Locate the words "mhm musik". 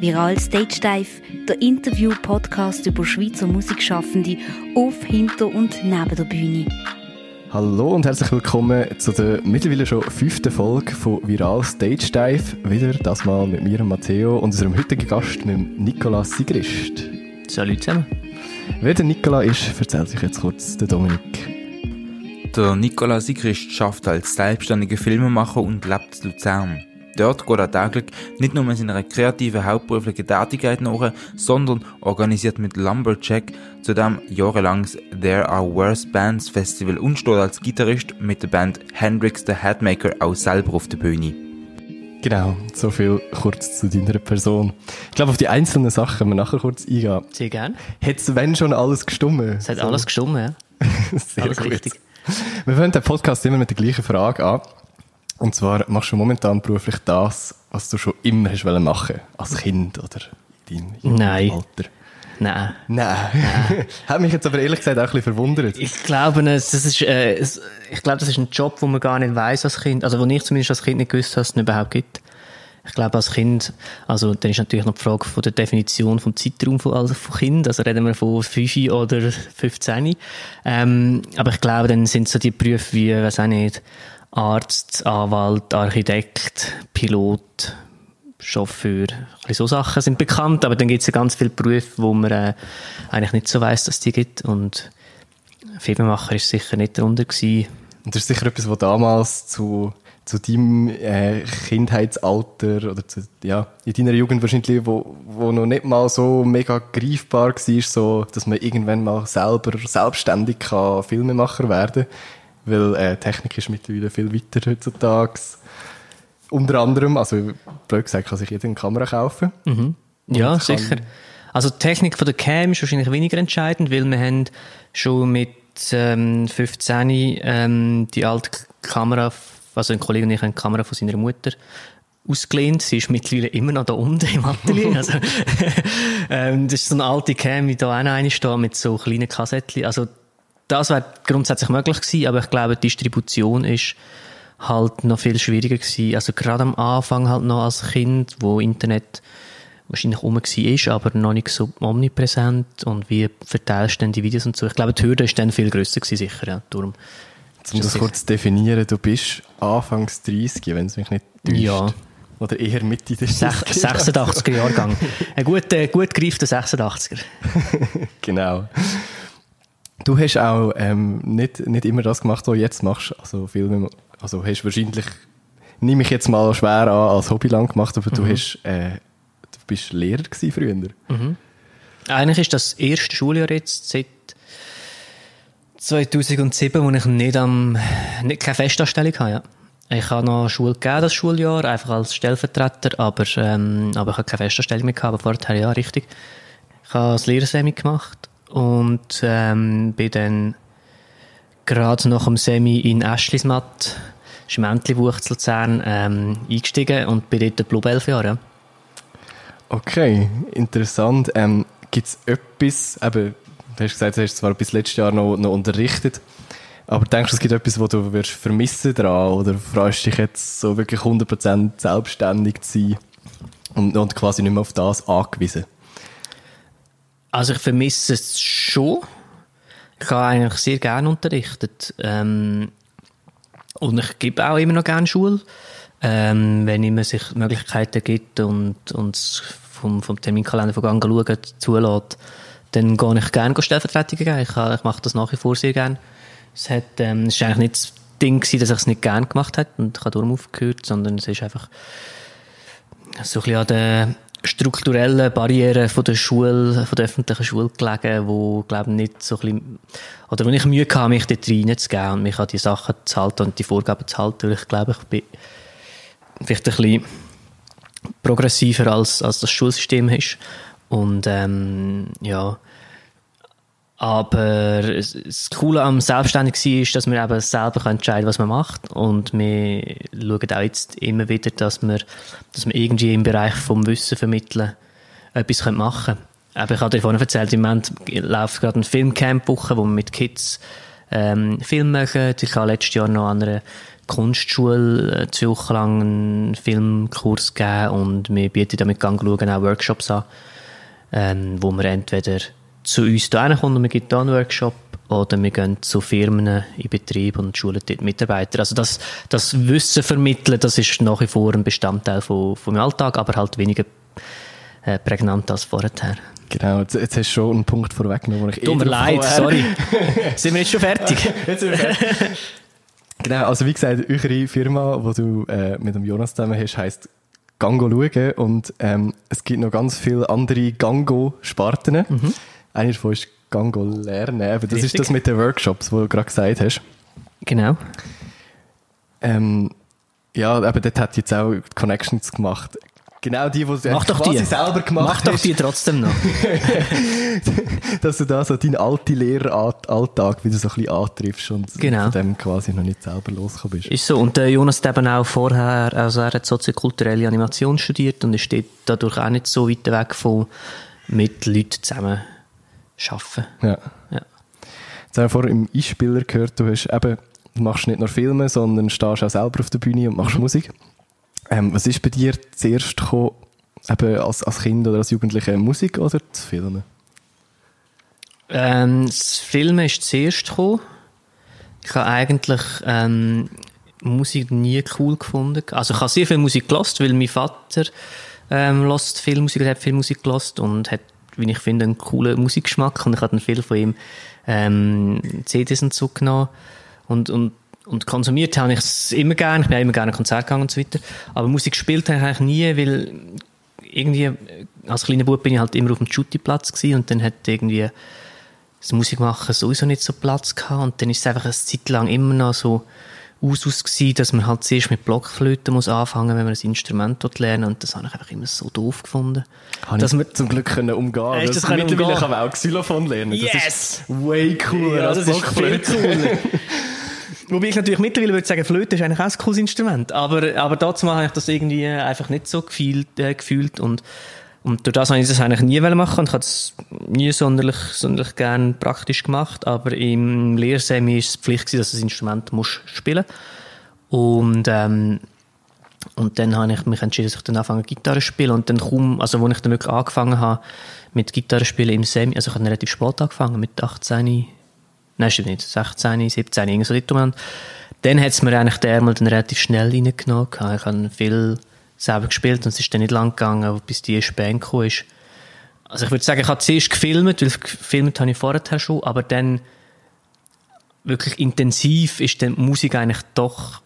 370.36-370.70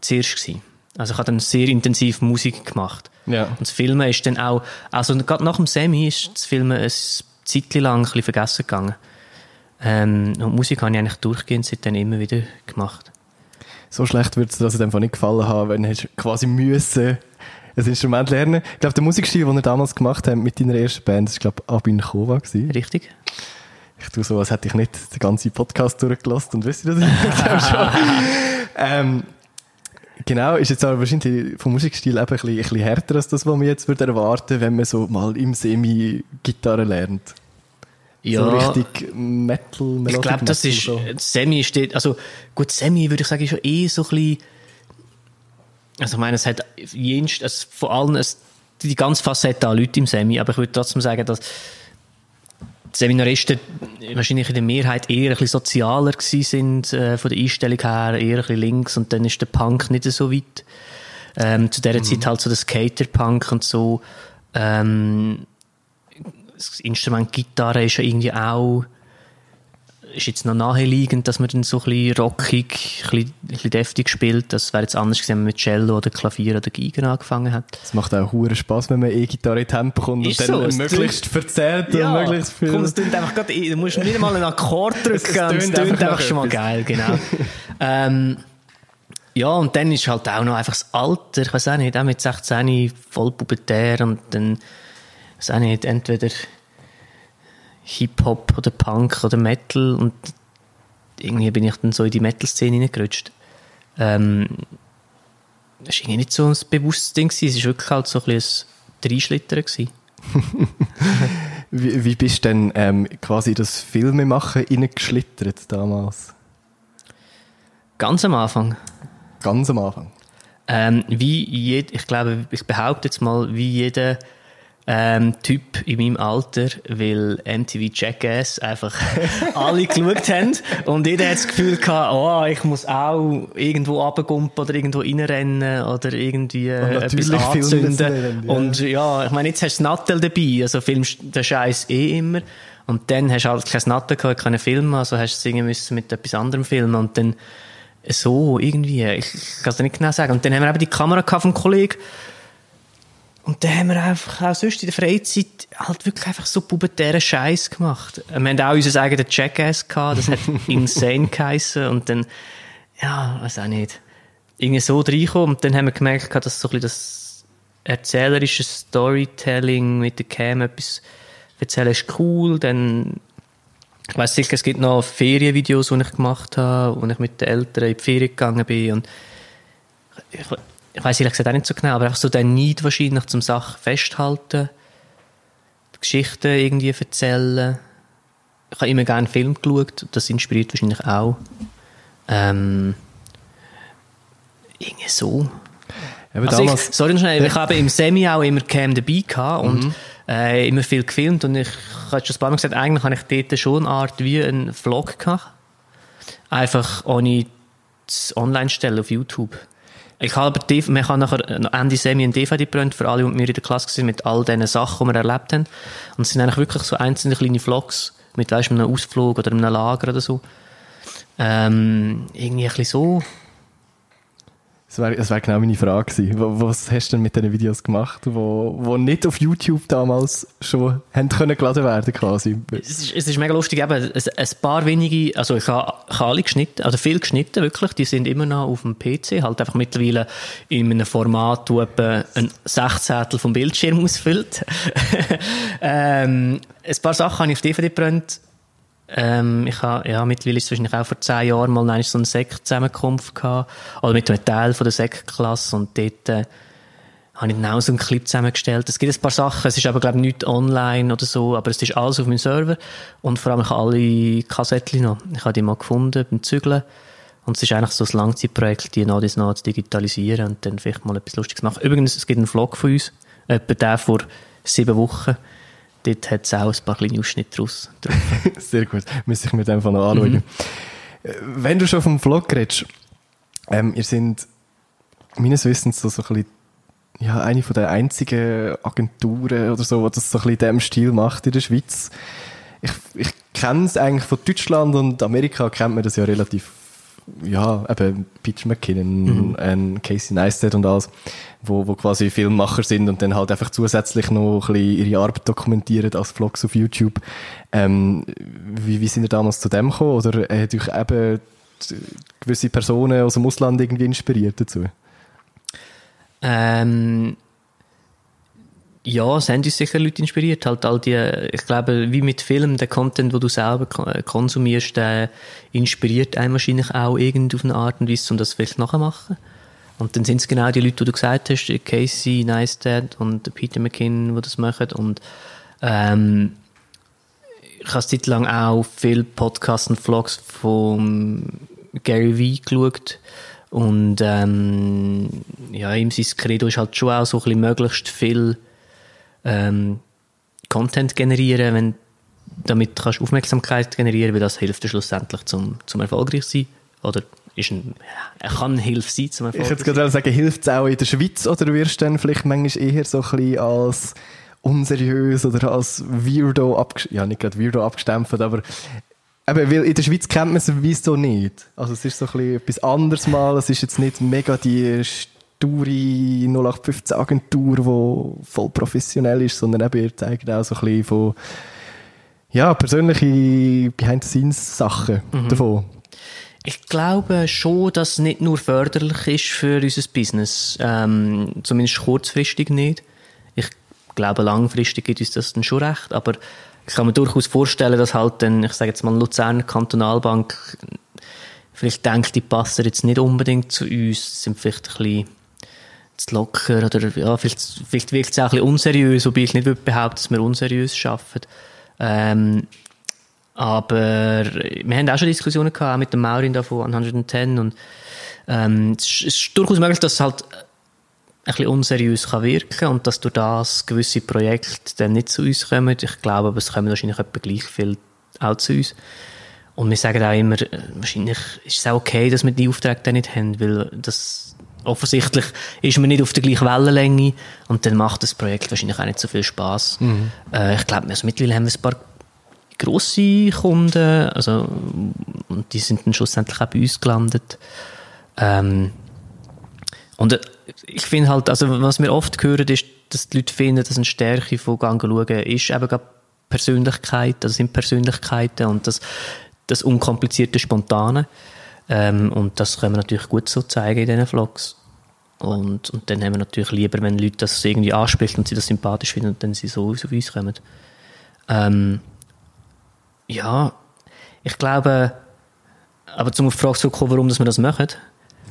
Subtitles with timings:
[0.00, 0.62] zuerst gewesen.
[0.96, 3.10] Also ich habe dann sehr intensiv Musik gemacht.
[3.26, 3.44] Ja.
[3.44, 6.90] Und das Filmen ist dann auch, also gerade nach dem Semi ist das Filmen ein
[7.44, 8.94] Zeit lang ein bisschen vergessen gegangen.
[9.80, 13.10] Ähm, und Musik habe ich eigentlich durchgehend seitdem immer wieder gemacht.
[13.92, 17.18] So schlecht würde es dir das Fall nicht gefallen haben, wenn du quasi müssen
[17.76, 18.62] ein Instrument lernen.
[18.72, 21.40] Ich glaube, der Musikstil, den ihr damals gemacht habt mit deiner ersten Band, das war,
[21.40, 22.38] glaube ich, Abin Kova.
[22.38, 22.70] Gewesen.
[22.70, 23.10] Richtig.
[23.98, 27.88] Ich tue so, als hätte ich nicht den ganzen Podcast durchgelassen und wüsste das schon.
[28.76, 29.22] ähm,
[30.24, 33.44] genau, ist jetzt aber wahrscheinlich vom Musikstil eben ein bisschen, ein bisschen härter als das,
[33.44, 37.34] was man jetzt würde erwarten, wenn man so mal im Semi Gitarre lernt.
[38.22, 41.00] Ja, so richtig Metal, Melodic Ich glaube, das ist, so.
[41.16, 42.16] Semi steht, also,
[42.54, 44.38] gut, Semi würde ich sagen, ist schon eh so ein bisschen,
[45.98, 48.38] also ich meine, es hat jenst, also vor allem es,
[48.82, 51.46] die ganze Facette an Leute im Semi, aber ich würde trotzdem sagen, dass die
[52.92, 53.58] Seminaristen
[54.14, 58.14] wahrscheinlich in der Mehrheit eher ein bisschen sozialer gewesen sind, äh, von der Einstellung her,
[58.14, 60.64] eher ein bisschen links und dann ist der Punk nicht so weit.
[61.36, 62.04] Ähm, zu dieser mhm.
[62.04, 64.02] Zeit halt so der Skater-Punk und so.
[64.54, 65.46] Ähm,
[66.70, 68.84] das Instrument Gitarre ist ja irgendwie auch
[70.14, 73.70] ist jetzt noch naheliegend, dass man dann so ein bisschen rockig, ein bisschen, ein bisschen
[73.70, 74.52] deftig spielt.
[74.52, 77.78] Das wäre jetzt anders gewesen, wenn man mit Cello oder Klavier oder Geigen angefangen hat.
[77.82, 81.26] Es macht auch hohen Spaß, wenn man E-Gitarre in Tempo bekommt und dann so, möglichst
[81.26, 82.70] verzerrt ja, und möglichst viel...
[82.70, 86.00] Komm, es tönt einfach grad, du musst nicht einmal einen Akkord drücken, es tönt einfach,
[86.00, 87.18] einfach schon mal geil, genau.
[87.80, 88.36] ähm,
[89.34, 92.04] ja, und dann ist halt auch noch einfach das Alter, ich weiß auch nicht, auch
[92.04, 94.58] mit 16 voll pubertär und dann
[95.48, 96.28] weiß auch nicht, entweder
[97.84, 100.12] Hip-Hop oder Punk oder Metal und
[101.20, 103.32] irgendwie bin ich dann so in die Metal-Szene hineingerutscht.
[103.98, 104.48] Ähm,
[105.80, 108.68] das war irgendwie nicht so ein bewusstes Ding, es war wirklich halt so ein bisschen
[109.02, 109.56] ein Dreischlitter.
[111.72, 116.34] wie, wie bist du denn ähm, quasi das Filmemachen reingeschlittert damals?
[117.98, 118.76] Ganz am Anfang.
[119.42, 120.12] ganz am Anfang?
[120.68, 124.18] Ähm, wie jed, ich glaube, ich behaupte jetzt mal, wie jeder
[124.86, 128.94] ähm, Typ in meinem Alter, weil MTV Jackass einfach
[129.54, 134.64] alle geschaut haben und jeder hat das Gefühl gehabt, oh, ich muss auch irgendwo runtergumpen
[134.64, 138.44] oder irgendwo reinrennen oder irgendwie äh, etwas anzünden.
[138.44, 138.52] ja.
[138.52, 142.42] Und ja, ich meine, jetzt hast du Nattel dabei, also filmst den Scheiß eh immer.
[142.88, 145.94] Und dann hast du halt kein Nattel gehabt, keine filmen, also hast du singen müssen
[145.94, 147.36] mit etwas anderem filmen und dann
[148.08, 149.30] so, irgendwie, ich
[149.62, 150.32] kann es dir nicht genau sagen.
[150.32, 151.94] Und dann haben wir eben die Kamera gehabt vom Kollegen
[153.44, 157.20] und dann haben wir einfach auch sonst in der Freizeit halt wirklich einfach so pubertären
[157.20, 158.22] Scheiß gemacht.
[158.28, 161.88] Wir haben auch unser eigenes Jackass gehabt, das hat insane geheissen.
[161.88, 162.24] Und dann,
[163.00, 164.00] ja, weiß auch nicht,
[164.58, 165.56] irgendwie so reinkommen.
[165.56, 167.44] Und dann haben wir gemerkt, dass so ein bisschen das
[167.84, 171.02] erzählerische Storytelling mit der Cam etwas
[171.58, 172.60] erzählen ist cool.
[172.60, 173.20] Dann,
[174.08, 177.48] ich weiss sicher, es gibt noch Ferienvideos, die ich gemacht habe, wo ich mit den
[177.48, 178.92] Eltern in die Ferien gegangen bin.
[178.92, 179.08] Und
[180.30, 180.46] ich,
[180.94, 183.40] ich weiß ehrlich gesagt auch nicht so genau, aber einfach so der Need wahrscheinlich zum
[183.40, 184.68] Sachen festhalten,
[185.94, 187.78] die Geschichten irgendwie erzählen.
[188.70, 191.36] Ich habe immer gerne Film geschaut, das inspiriert wahrscheinlich auch.
[192.28, 192.94] Ähm,
[194.78, 195.48] irgendwie so.
[196.34, 199.22] Eben Also damals, ich, sorry, noch schnell, ich habe im Semi auch immer Cam dabei
[199.26, 199.94] gehabt und
[200.28, 201.68] äh, immer viel gefilmt und ich
[202.10, 204.72] habe schon ein paar Mal gesagt, eigentlich habe ich dort schon eine Art wie einen
[204.72, 205.52] Vlog gehabt.
[206.48, 207.46] Einfach ohne
[208.06, 209.58] das online stellen auf YouTube.
[210.22, 213.48] Ich habe aber, man kann nachher Ende Semi ein DVD gebrannt für alle, mit mir
[213.48, 215.66] in der Klasse waren, mit all diesen Sachen, die wir erlebt haben.
[216.16, 219.60] Und es sind eigentlich wirklich so einzelne kleine Vlogs mit, weißt einem Ausflug oder einem
[219.60, 220.40] Lager oder so.
[221.40, 223.22] Ähm, irgendwie ein bisschen so.
[224.92, 228.20] Das wäre das wär genau meine Frage Was hast du denn mit diesen Videos gemacht,
[228.26, 232.58] wo, wo nicht auf YouTube damals schon haben können geladen werden quasi?
[232.70, 236.20] Es ist, es ist mega lustig, eben, ein, ein paar wenige, also ich habe, ich
[236.20, 239.60] habe alle geschnitten, also viel geschnitten, wirklich, die sind immer noch auf dem PC, halt
[239.60, 240.26] einfach mittlerweile
[240.68, 244.62] in einem Format, wo etwa ein Sechzehntel vom Bildschirm ausfüllt.
[245.80, 248.40] ähm, ein paar Sachen habe ich auf DVD gebrannt.
[249.14, 252.18] Ähm, ich habe, ja, mittlerweile ist es wahrscheinlich auch vor zehn Jahren mal eine so
[252.18, 253.70] eine Sekt-Zusammenkunft gehabt,
[254.02, 256.44] oder mit einem Teil von der Sektklasse und dort, äh,
[257.34, 258.88] habe ich dann auch so einen Clip zusammengestellt.
[258.88, 261.70] Es gibt ein paar Sachen, es ist aber, glaube ich, nicht online oder so, aber
[261.70, 262.76] es ist alles auf meinem Server.
[263.20, 265.18] Und vor allem, ich habe alle Kassettchen noch.
[265.34, 266.82] Ich habe die mal gefunden beim Zügeln.
[267.44, 271.04] Und es ist eigentlich so ein Langzeitprojekt, die nach nach zu digitalisieren und dann vielleicht
[271.04, 271.82] mal etwas Lustiges machen.
[271.82, 273.12] Übrigens, es gibt einen Vlog von uns,
[273.48, 274.18] etwa der vor
[274.62, 275.36] sieben Wochen.
[276.04, 277.90] Dort hat es auch ein paar kleine Ausschnitte draus.
[278.58, 279.04] Sehr gut.
[279.26, 280.42] Müsste ich mir dann einfach noch anschauen.
[281.22, 282.86] Äh, Wenn du schon vom Vlog redest,
[283.70, 284.46] ähm, ihr sind
[285.36, 286.46] meines Wissens so, so ein bisschen,
[287.20, 290.80] ja, eine von der einzigen Agenturen oder so, die das so ein bisschen in diesem
[290.80, 292.10] Stil macht in der Schweiz.
[292.80, 296.72] Ich, ich kenne es eigentlich von Deutschland und Amerika kennt man das ja relativ,
[297.42, 301.08] ja, eben Peter McKinnon, ähm, Casey Neistat und alles,
[301.62, 305.48] wo, wo quasi Filmmacher sind und dann halt einfach zusätzlich noch ein bisschen ihre Arbeit
[305.48, 307.20] dokumentieren als Vlogs auf YouTube.
[307.72, 310.16] Ähm, wie, wie sind ihr damals zu dem gekommen?
[310.16, 311.40] Oder hat euch eben
[312.40, 314.84] gewisse Personen aus dem Ausland irgendwie inspiriert dazu?
[316.42, 317.36] Ähm,
[319.04, 320.64] ja, es haben uns sicher Leute inspiriert.
[320.64, 321.16] Halt all die,
[321.52, 325.28] ich glaube, wie mit Film, der Content, den du selber äh, konsumierst, der
[325.72, 329.36] inspiriert einen wahrscheinlich auch irgendwie auf eine Art und Weise, um das vielleicht nachzumachen.
[329.98, 333.80] Und dann sind es genau die Leute, die du gesagt hast, Casey Neistat und Peter
[333.80, 334.88] McKinnon, die das machen.
[334.92, 335.20] Und
[335.80, 336.52] ähm,
[337.80, 341.44] ich habe eine Zeit lang auch viele Podcasts und Vlogs von
[342.04, 343.18] Gary Vee geschaut.
[343.70, 345.28] Und ähm,
[345.72, 348.58] ja, ihm sein Credo ist halt schon auch so ein bisschen möglichst viel
[349.44, 350.00] ähm,
[350.68, 351.94] Content generieren, wenn
[352.64, 356.66] damit kannst du Aufmerksamkeit generieren, weil das hilft dir schlussendlich zum, zum erfolgreich sein.
[357.02, 357.22] Oder
[357.56, 357.94] ist ein,
[358.40, 361.46] kann Hilfe sein zum Ich erfolgreich würde gerade sagen, hilft es auch in der Schweiz
[361.46, 364.14] oder wirst du dann vielleicht manchmal eher so ein bisschen als
[364.62, 368.62] unseriös oder als Weirdo abgestempelt, ja nicht gerade Weirdo abgestempelt, aber
[369.48, 371.66] eben, weil in der Schweiz kennt man es wieso nicht.
[371.74, 375.02] Also es ist so ein bisschen etwas anderes mal, es ist jetzt nicht mega die
[375.62, 381.04] sture 0815 Agentur, die voll professionell ist, sondern eben ihr zeigt auch so ein bisschen
[381.04, 381.34] von
[382.50, 385.84] ja, persönliche Behind-the-Scenes-Sachen davon.
[386.64, 390.76] Ich glaube schon, dass es nicht nur förderlich ist für unser Business.
[390.80, 393.02] Ähm, zumindest kurzfristig nicht.
[393.54, 393.68] Ich
[394.14, 396.12] glaube, langfristig gibt uns das dann schon recht.
[396.12, 396.34] Aber
[396.86, 400.56] ich kann mir durchaus vorstellen, dass halt dann, ich sage jetzt mal, Luzerner Kantonalbank
[401.72, 405.28] vielleicht denkt, die passen jetzt nicht unbedingt zu uns, sind vielleicht ein bisschen
[406.26, 409.66] zu locker oder ja, vielleicht, vielleicht wirkt es auch ein bisschen unseriös, wobei ich nicht
[409.66, 411.46] würde dass wir unseriös arbeiten.
[411.98, 412.66] Ähm,
[413.54, 417.74] aber wir haben auch schon Diskussionen gehabt, auch mit dem Maurin da von 110 und
[418.48, 420.64] Ähm, es, ist, durchaus möglich, dass es halt ein
[421.44, 425.96] bisschen unseriös kann wirken und dass durch das gewisse Projekte dann nicht zu uns kommen.
[426.00, 427.96] Ich glaube, aber es kommen wahrscheinlich etwa gleich viel
[428.40, 428.94] auch zu uns.
[429.74, 433.00] Und wir sagen auch immer, äh, wahrscheinlich ist es auch okay, dass wir die Aufträge
[433.02, 434.51] dann nicht haben, weil das
[434.84, 435.44] offensichtlich
[435.82, 437.34] ist man nicht auf der gleichen Wellenlänge
[437.68, 439.98] und dann macht das Projekt wahrscheinlich auch nicht so viel Spaß.
[440.52, 441.96] Äh, ich glaube, also mittlerweile haben wir ein paar
[442.78, 444.68] grosse Kunden, also,
[445.48, 447.58] und die sind dann schlussendlich auch bei uns gelandet.
[448.36, 448.92] Ähm,
[450.16, 450.40] und äh,
[450.86, 454.04] ich finde halt, also was wir oft hören, ist, dass die Leute finden, dass eine
[454.04, 456.04] Stärke von Gang schauen ist eben gerade
[456.48, 459.00] Persönlichkeit, das sind Persönlichkeiten und das,
[459.66, 461.26] das unkomplizierte Spontane.
[461.88, 464.76] Ähm, und das können wir natürlich gut so zeigen in diesen Vlogs.
[465.38, 468.66] Und, und dann haben wir natürlich lieber, wenn Leute das irgendwie ansprechen und sie das
[468.66, 470.54] sympathisch finden und dann sie so auf uns kommen.
[471.48, 472.00] Ähm,
[473.26, 473.72] ja,
[474.44, 475.12] ich glaube,
[476.14, 477.88] aber zum auf die Frage zurückkommen, warum dass wir das machen,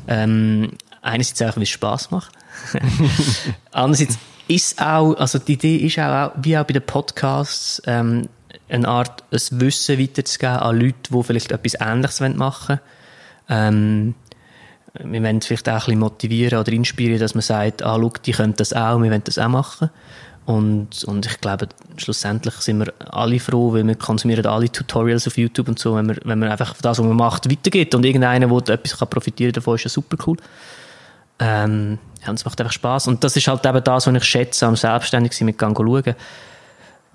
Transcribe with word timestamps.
ähm, 0.08 0.72
einerseits 1.02 1.42
einfach, 1.42 1.58
weil 1.58 1.64
es 1.64 1.70
Spass 1.70 2.12
macht. 2.12 2.34
Andererseits 3.72 4.18
ist 4.48 4.82
auch, 4.82 5.16
also 5.16 5.40
die 5.40 5.54
Idee 5.54 5.78
ist 5.78 6.00
auch, 6.00 6.32
wie 6.42 6.58
auch 6.58 6.66
bei 6.66 6.74
den 6.74 6.86
Podcasts, 6.86 7.82
ähm, 7.86 8.28
eine 8.70 8.88
Art, 8.88 9.24
ein 9.32 9.62
Wissen 9.62 10.00
weiterzugeben 10.00 10.58
an 10.58 10.80
Leute, 10.80 10.96
die 11.10 11.24
vielleicht 11.24 11.52
etwas 11.52 11.76
Ähnliches 11.80 12.20
machen 12.20 12.38
wollen. 12.68 12.80
Ähm, 13.52 14.16
wir 14.94 15.24
wollen 15.24 15.42
vielleicht 15.42 15.70
auch 15.70 15.74
ein 15.74 15.80
bisschen 15.80 16.00
motivieren 16.00 16.60
oder 16.60 16.72
inspirieren, 16.72 17.20
dass 17.20 17.36
man 17.36 17.42
sagt, 17.44 17.84
ah, 17.84 17.98
schau, 18.00 18.12
die 18.26 18.32
können 18.32 18.56
das 18.56 18.74
auch, 18.74 19.00
wir 19.02 19.12
wollen 19.12 19.24
das 19.24 19.38
auch 19.38 19.48
machen. 19.48 19.90
Und, 20.46 21.04
und 21.04 21.26
ich 21.26 21.40
glaube, 21.40 21.70
schlussendlich 21.98 22.56
sind 22.56 22.80
wir 22.80 22.92
alle 23.12 23.40
froh, 23.40 23.74
weil 23.74 23.86
wir 23.86 23.96
konsumieren 23.96 24.46
alle 24.48 24.72
Tutorials 24.72 25.28
auf 25.28 25.38
YouTube 25.38 25.70
und 25.70 25.78
so, 25.78 25.96
wenn 25.96 26.08
man, 26.08 26.18
wenn 26.24 26.40
man 26.40 26.50
einfach 26.50 26.74
das, 26.82 26.98
was 26.98 27.06
man 27.06 27.16
macht, 27.16 27.50
weitergeht 27.50 27.94
und 27.94 28.06
irgendeiner, 28.06 28.48
der 28.62 28.76
etwas 28.76 28.98
kann 28.98 29.10
profitieren 29.10 29.54
davon, 29.54 29.76
ist 29.76 29.84
ja 29.84 29.90
super 29.90 30.18
cool. 30.26 30.38
Ähm, 31.40 32.00
ja, 32.24 32.30
und 32.30 32.36
es 32.36 32.46
macht 32.46 32.60
einfach 32.60 32.74
Spaß 32.74 33.08
Und 33.08 33.24
das 33.24 33.36
ist 33.36 33.48
halt 33.48 33.66
eben 33.66 33.84
das, 33.84 34.08
was 34.08 34.16
ich 34.16 34.24
schätze 34.24 34.66
am 34.66 34.76
Selbstständigsein 34.76 35.46
mit 35.46 35.58
Gang 35.58 35.78
schauen. 35.78 36.16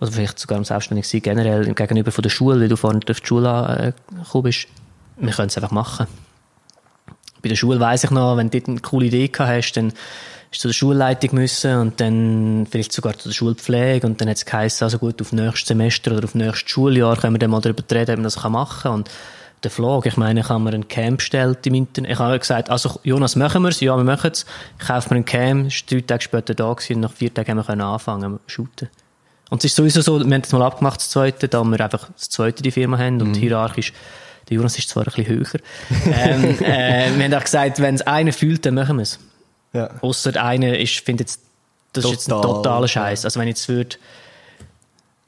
Oder 0.01 0.13
vielleicht 0.13 0.39
sogar 0.39 0.59
am 0.59 0.65
Selbstständigsein 0.65 1.23
generell 1.23 1.73
gegenüber 1.75 2.13
von 2.13 2.23
der 2.23 2.31
Schule, 2.31 2.61
weil 2.61 2.69
du 2.69 2.77
vorhin 2.77 3.01
auf 3.09 3.21
die 3.21 3.27
Schule 3.27 3.95
äh, 3.95 4.43
bist. 4.43 4.69
Wir 5.17 5.33
können 5.33 5.49
es 5.49 5.57
einfach 5.57 5.71
machen. 5.71 6.07
Bei 7.47 7.51
der 7.51 7.55
Schule 7.55 7.79
weiss 7.79 8.03
ich 8.03 8.11
noch, 8.11 8.37
wenn 8.37 8.51
du 8.51 8.59
dort 8.59 8.69
eine 8.69 8.81
coole 8.81 9.07
Idee 9.07 9.29
gehabt 9.29 9.53
hast, 9.53 9.73
dann 9.75 9.93
ist 10.51 10.61
zu 10.61 10.67
der 10.67 10.75
Schulleitung 10.75 11.35
müssen 11.35 11.79
und 11.79 12.01
dann 12.01 12.67
vielleicht 12.69 12.93
sogar 12.93 13.17
zu 13.17 13.29
der 13.29 13.35
Schulpflege 13.35 14.05
und 14.05 14.21
dann 14.21 14.29
hat 14.29 14.39
es 14.39 14.45
geheißen, 14.45 14.85
also 14.85 14.99
gut, 14.99 15.23
auf 15.23 15.33
nächstes 15.33 15.69
Semester 15.69 16.11
oder 16.11 16.25
auf 16.25 16.35
nächstes 16.35 16.69
Schuljahr 16.69 17.17
können 17.17 17.35
wir 17.35 17.39
dann 17.39 17.51
mal 17.51 17.61
darüber 17.61 17.85
reden, 17.89 18.11
ob 18.11 18.17
man 18.17 18.25
das 18.25 18.43
machen 18.49 18.83
kann. 18.83 18.93
Und 18.95 19.11
der 19.63 19.71
Vlog, 19.71 20.07
ich 20.07 20.17
meine, 20.17 20.41
ich 20.41 20.49
habe 20.49 20.59
mir 20.59 20.73
ein 20.73 20.89
Cam 20.89 21.19
bestellt 21.19 21.65
im 21.69 21.75
Internet. 21.75 22.11
Ich 22.11 22.19
habe 22.19 22.37
gesagt, 22.37 22.69
also 22.69 22.99
Jonas, 23.05 23.37
machen 23.37 23.63
wir 23.63 23.69
es? 23.69 23.79
Ja, 23.79 23.97
wir 23.97 24.03
machen 24.03 24.33
es. 24.33 24.45
Ich 24.81 24.89
kaufe 24.89 25.15
mir 25.15 25.21
ein 25.21 25.25
Cam, 25.25 25.67
ist 25.67 25.89
drei 25.89 26.01
Tage 26.01 26.23
später 26.23 26.53
da 26.55 26.73
gewesen, 26.73 26.97
und 26.97 27.01
nach 27.03 27.13
vier 27.13 27.33
Tagen 27.33 27.51
haben 27.51 27.59
wir 27.59 27.65
können 27.65 27.83
anfangen 27.83 28.41
zu 28.49 28.53
shooten. 28.53 28.89
Und 29.51 29.59
es 29.59 29.71
ist 29.71 29.77
sowieso 29.77 30.01
so, 30.01 30.19
wir 30.19 30.25
haben 30.25 30.43
es 30.43 30.51
mal 30.51 30.63
abgemacht, 30.63 30.99
das 30.99 31.11
zweite, 31.11 31.47
da 31.47 31.63
wir 31.63 31.81
einfach 31.81 32.09
das 32.13 32.29
zweite 32.29 32.65
die 32.65 32.73
Firma 32.73 32.99
haben 32.99 33.23
und 33.23 33.35
hierarchisch 33.35 33.93
der 34.49 34.57
Jonas 34.57 34.79
ist 34.79 34.89
zwar 34.89 35.03
ein 35.07 35.13
bisschen 35.13 35.27
höher. 35.27 35.61
ähm, 36.07 36.59
äh, 36.61 37.11
wir 37.17 37.25
haben 37.25 37.35
auch 37.35 37.45
gesagt, 37.45 37.81
wenn 37.81 37.95
es 37.95 38.03
einer 38.03 38.33
fühlt, 38.33 38.65
dann 38.67 38.75
machen 38.75 38.97
wir 38.97 39.03
es. 39.03 39.19
Ja. 39.73 39.91
Ausser 40.01 40.43
einer 40.43 40.79
ist, 40.79 41.01
findet 41.01 41.29
jetzt, 41.29 41.41
das 41.93 42.05
ist 42.05 42.11
jetzt 42.11 42.29
ein 42.29 42.41
Total, 42.41 42.55
totaler 42.55 42.89
Scheiß. 42.89 43.25
Also 43.25 43.41
wenn 43.41 43.49
jetzt 43.49 43.69
würde 43.69 43.97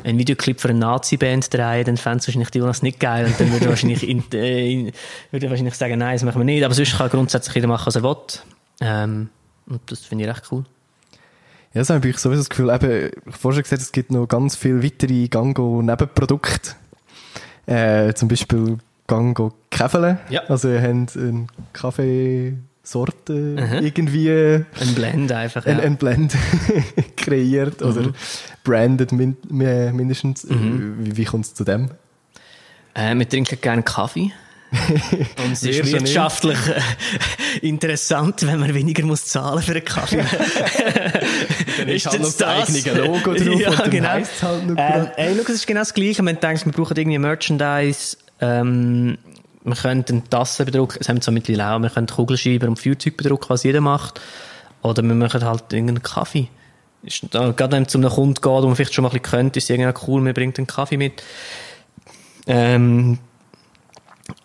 einen 0.04 0.18
Videoclip 0.18 0.60
für 0.60 0.68
eine 0.68 0.78
Nazi-Band 0.78 1.52
drehen, 1.52 1.84
dann 1.84 1.96
fände 1.96 2.18
es 2.18 2.28
wahrscheinlich 2.28 2.50
die 2.50 2.58
Jonas 2.58 2.82
nicht 2.82 3.00
geil 3.00 3.26
und 3.26 3.38
dann 3.40 3.50
würde 3.52 3.66
er 3.66 3.70
wahrscheinlich, 3.70 4.08
in, 4.08 4.24
äh, 4.32 4.72
in, 4.72 4.92
würde 5.30 5.46
er 5.46 5.50
wahrscheinlich 5.50 5.74
sagen, 5.74 5.98
nein, 5.98 6.14
das 6.14 6.22
machen 6.22 6.40
wir 6.40 6.44
nicht. 6.44 6.64
Aber 6.64 6.74
sonst 6.74 6.96
kann 6.96 7.10
grundsätzlich 7.10 7.54
jeder 7.56 7.66
machen, 7.66 7.86
was 7.86 7.96
er 7.96 8.02
will. 8.02 8.16
Ähm, 8.80 9.28
und 9.66 9.80
das 9.90 10.00
finde 10.00 10.24
ich 10.24 10.30
recht 10.30 10.44
cool. 10.52 10.64
Ja, 11.74 11.84
so 11.84 11.94
habe 11.94 12.08
ich 12.08 12.18
sowieso 12.18 12.40
das 12.40 12.48
Gefühl, 12.48 12.70
eben, 12.70 13.08
ich 13.08 13.16
habe 13.26 13.38
vorhin 13.38 13.62
gesagt, 13.62 13.82
es 13.82 13.92
gibt 13.92 14.10
noch 14.10 14.26
ganz 14.26 14.56
viele 14.56 14.82
weitere 14.82 15.28
Gango-Nebenprodukte. 15.28 16.76
Äh, 17.66 18.14
zum 18.14 18.28
Beispiel 18.28 18.78
Gango 19.08 19.52
Käfele. 19.70 20.18
Ja. 20.30 20.42
Also, 20.48 20.68
ihr 20.68 20.80
habt 20.80 21.16
eine 21.16 21.46
Kaffeesorte 21.72 23.32
Mhm. 23.32 23.84
irgendwie, 23.84 24.30
Ein 24.80 24.94
Blend 24.94 25.32
einfach, 25.32 25.66
ja. 25.66 25.72
ein, 25.72 25.80
ein 25.80 25.96
Blend 25.96 26.34
kreiert 27.16 27.82
oder 27.82 28.12
branded 28.64 29.10
min 29.12 29.36
mi- 29.50 29.92
mindestens. 29.92 30.46
Wie, 30.48 31.16
wie 31.16 31.24
kommt 31.24 31.46
es 31.46 31.54
zu 31.54 31.64
dem? 31.64 31.90
Äh, 32.94 33.14
wir 33.16 33.28
trinken 33.28 33.58
gerne 33.60 33.82
Kaffee. 33.82 34.30
Und 35.42 35.52
es 35.52 35.62
ist 35.62 35.90
wirtschaftlich 35.92 36.58
äh, 36.68 37.66
interessant, 37.66 38.46
wenn 38.46 38.60
man 38.60 38.74
weniger 38.74 39.02
muss 39.06 39.24
zahlen 39.24 39.62
für 39.62 39.72
einen 39.72 39.84
Kaffee. 39.84 40.22
Dann 41.78 41.88
ist 41.88 42.04
halt 42.06 42.20
noch 42.20 42.30
das 42.30 42.42
eigene 42.42 43.00
Logo 43.06 43.32
drauf 43.32 43.60
ja, 43.60 43.70
und 43.70 43.78
dann 43.78 43.90
genau. 43.90 44.16
es 44.18 44.42
halt 44.42 44.66
noch 44.66 44.74
ähm, 44.76 45.06
ey, 45.16 45.34
schau, 45.36 45.42
es 45.44 45.48
ist 45.50 45.66
genau 45.66 45.80
das 45.80 45.94
Gleiche. 45.94 46.22
Man 46.22 46.38
denkt, 46.38 46.66
wir 46.66 46.72
brauchen 46.72 46.96
irgendwie 46.98 47.18
Merchandise. 47.18 48.18
Ähm, 48.40 49.18
wir 49.64 49.74
können 49.74 50.04
eine 50.08 50.24
Tasse 50.24 50.64
bedrucken, 50.64 50.98
das 50.98 51.08
haben 51.08 51.16
wir 51.16 51.22
zwar 51.22 51.34
mittlerweile 51.34 51.74
auch, 51.74 51.82
wir 51.82 51.90
können 51.90 52.06
Kugelschreiber 52.06 52.68
und 52.68 52.78
Feuerzeug 52.78 53.16
bedrucken, 53.16 53.50
was 53.50 53.64
jeder 53.64 53.80
macht. 53.80 54.20
Oder 54.82 55.02
wir 55.02 55.14
machen 55.14 55.44
halt 55.44 55.72
irgendeinen 55.72 56.02
Kaffee. 56.02 56.48
Ist, 57.02 57.26
da, 57.30 57.50
gerade 57.52 57.72
wenn 57.72 57.82
es 57.84 57.88
zu 57.92 57.98
einem 57.98 58.10
Kunden 58.10 58.34
geht, 58.34 58.44
wo 58.44 58.66
man 58.66 58.76
vielleicht 58.76 58.94
schon 58.94 59.02
mal 59.02 59.08
ein 59.10 59.20
bisschen 59.20 59.30
könnte, 59.30 59.58
ist 59.58 59.64
es 59.64 59.70
irgendwie 59.70 60.00
cool, 60.06 60.20
man 60.20 60.34
bringt 60.34 60.58
einen 60.58 60.66
Kaffee 60.66 60.96
mit. 60.96 61.22
Ähm, 62.46 63.18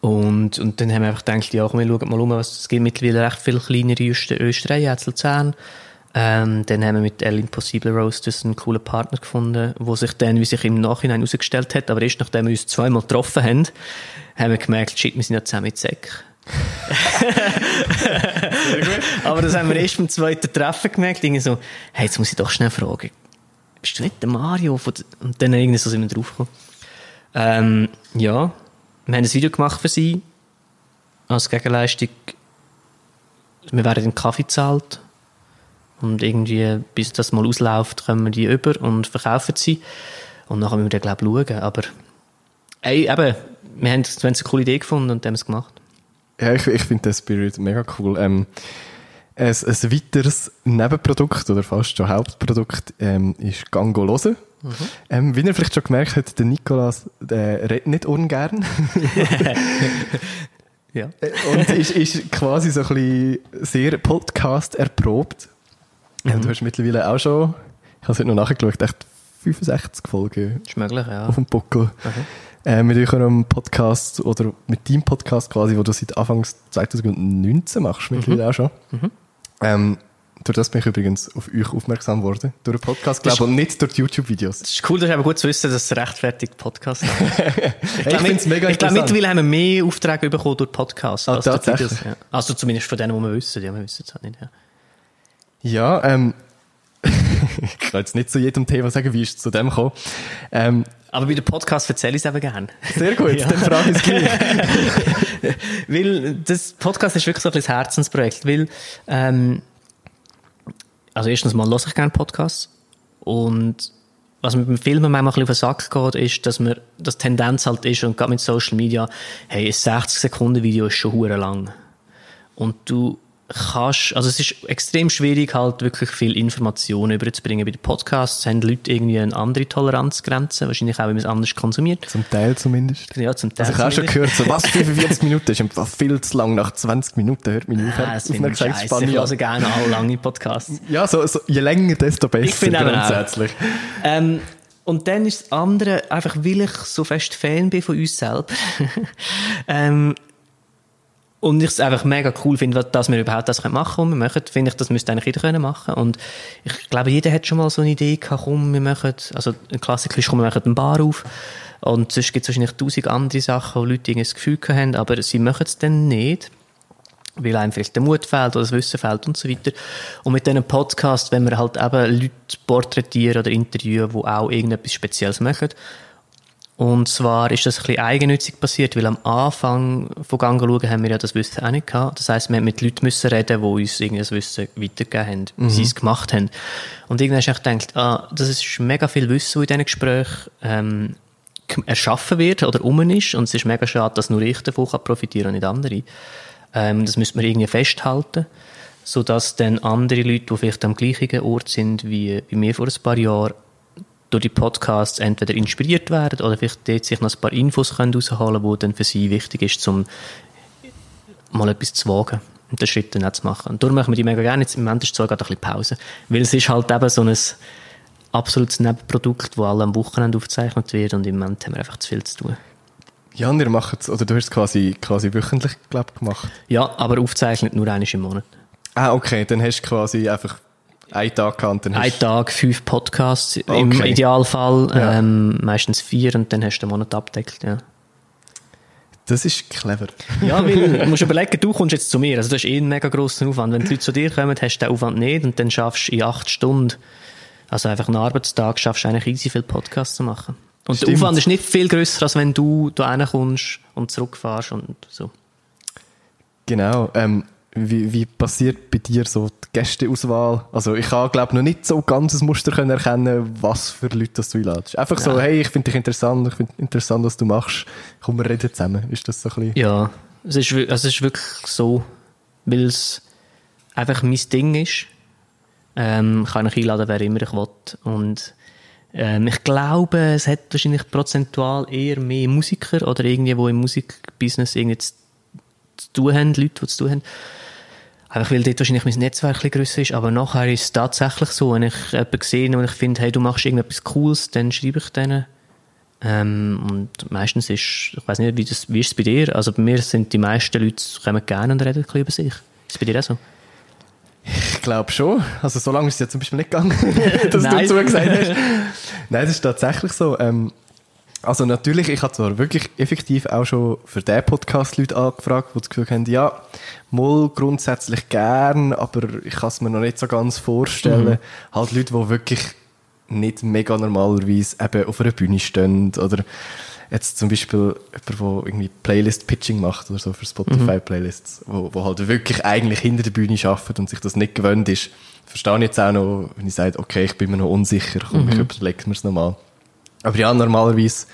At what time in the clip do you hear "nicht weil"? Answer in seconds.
166.08-167.56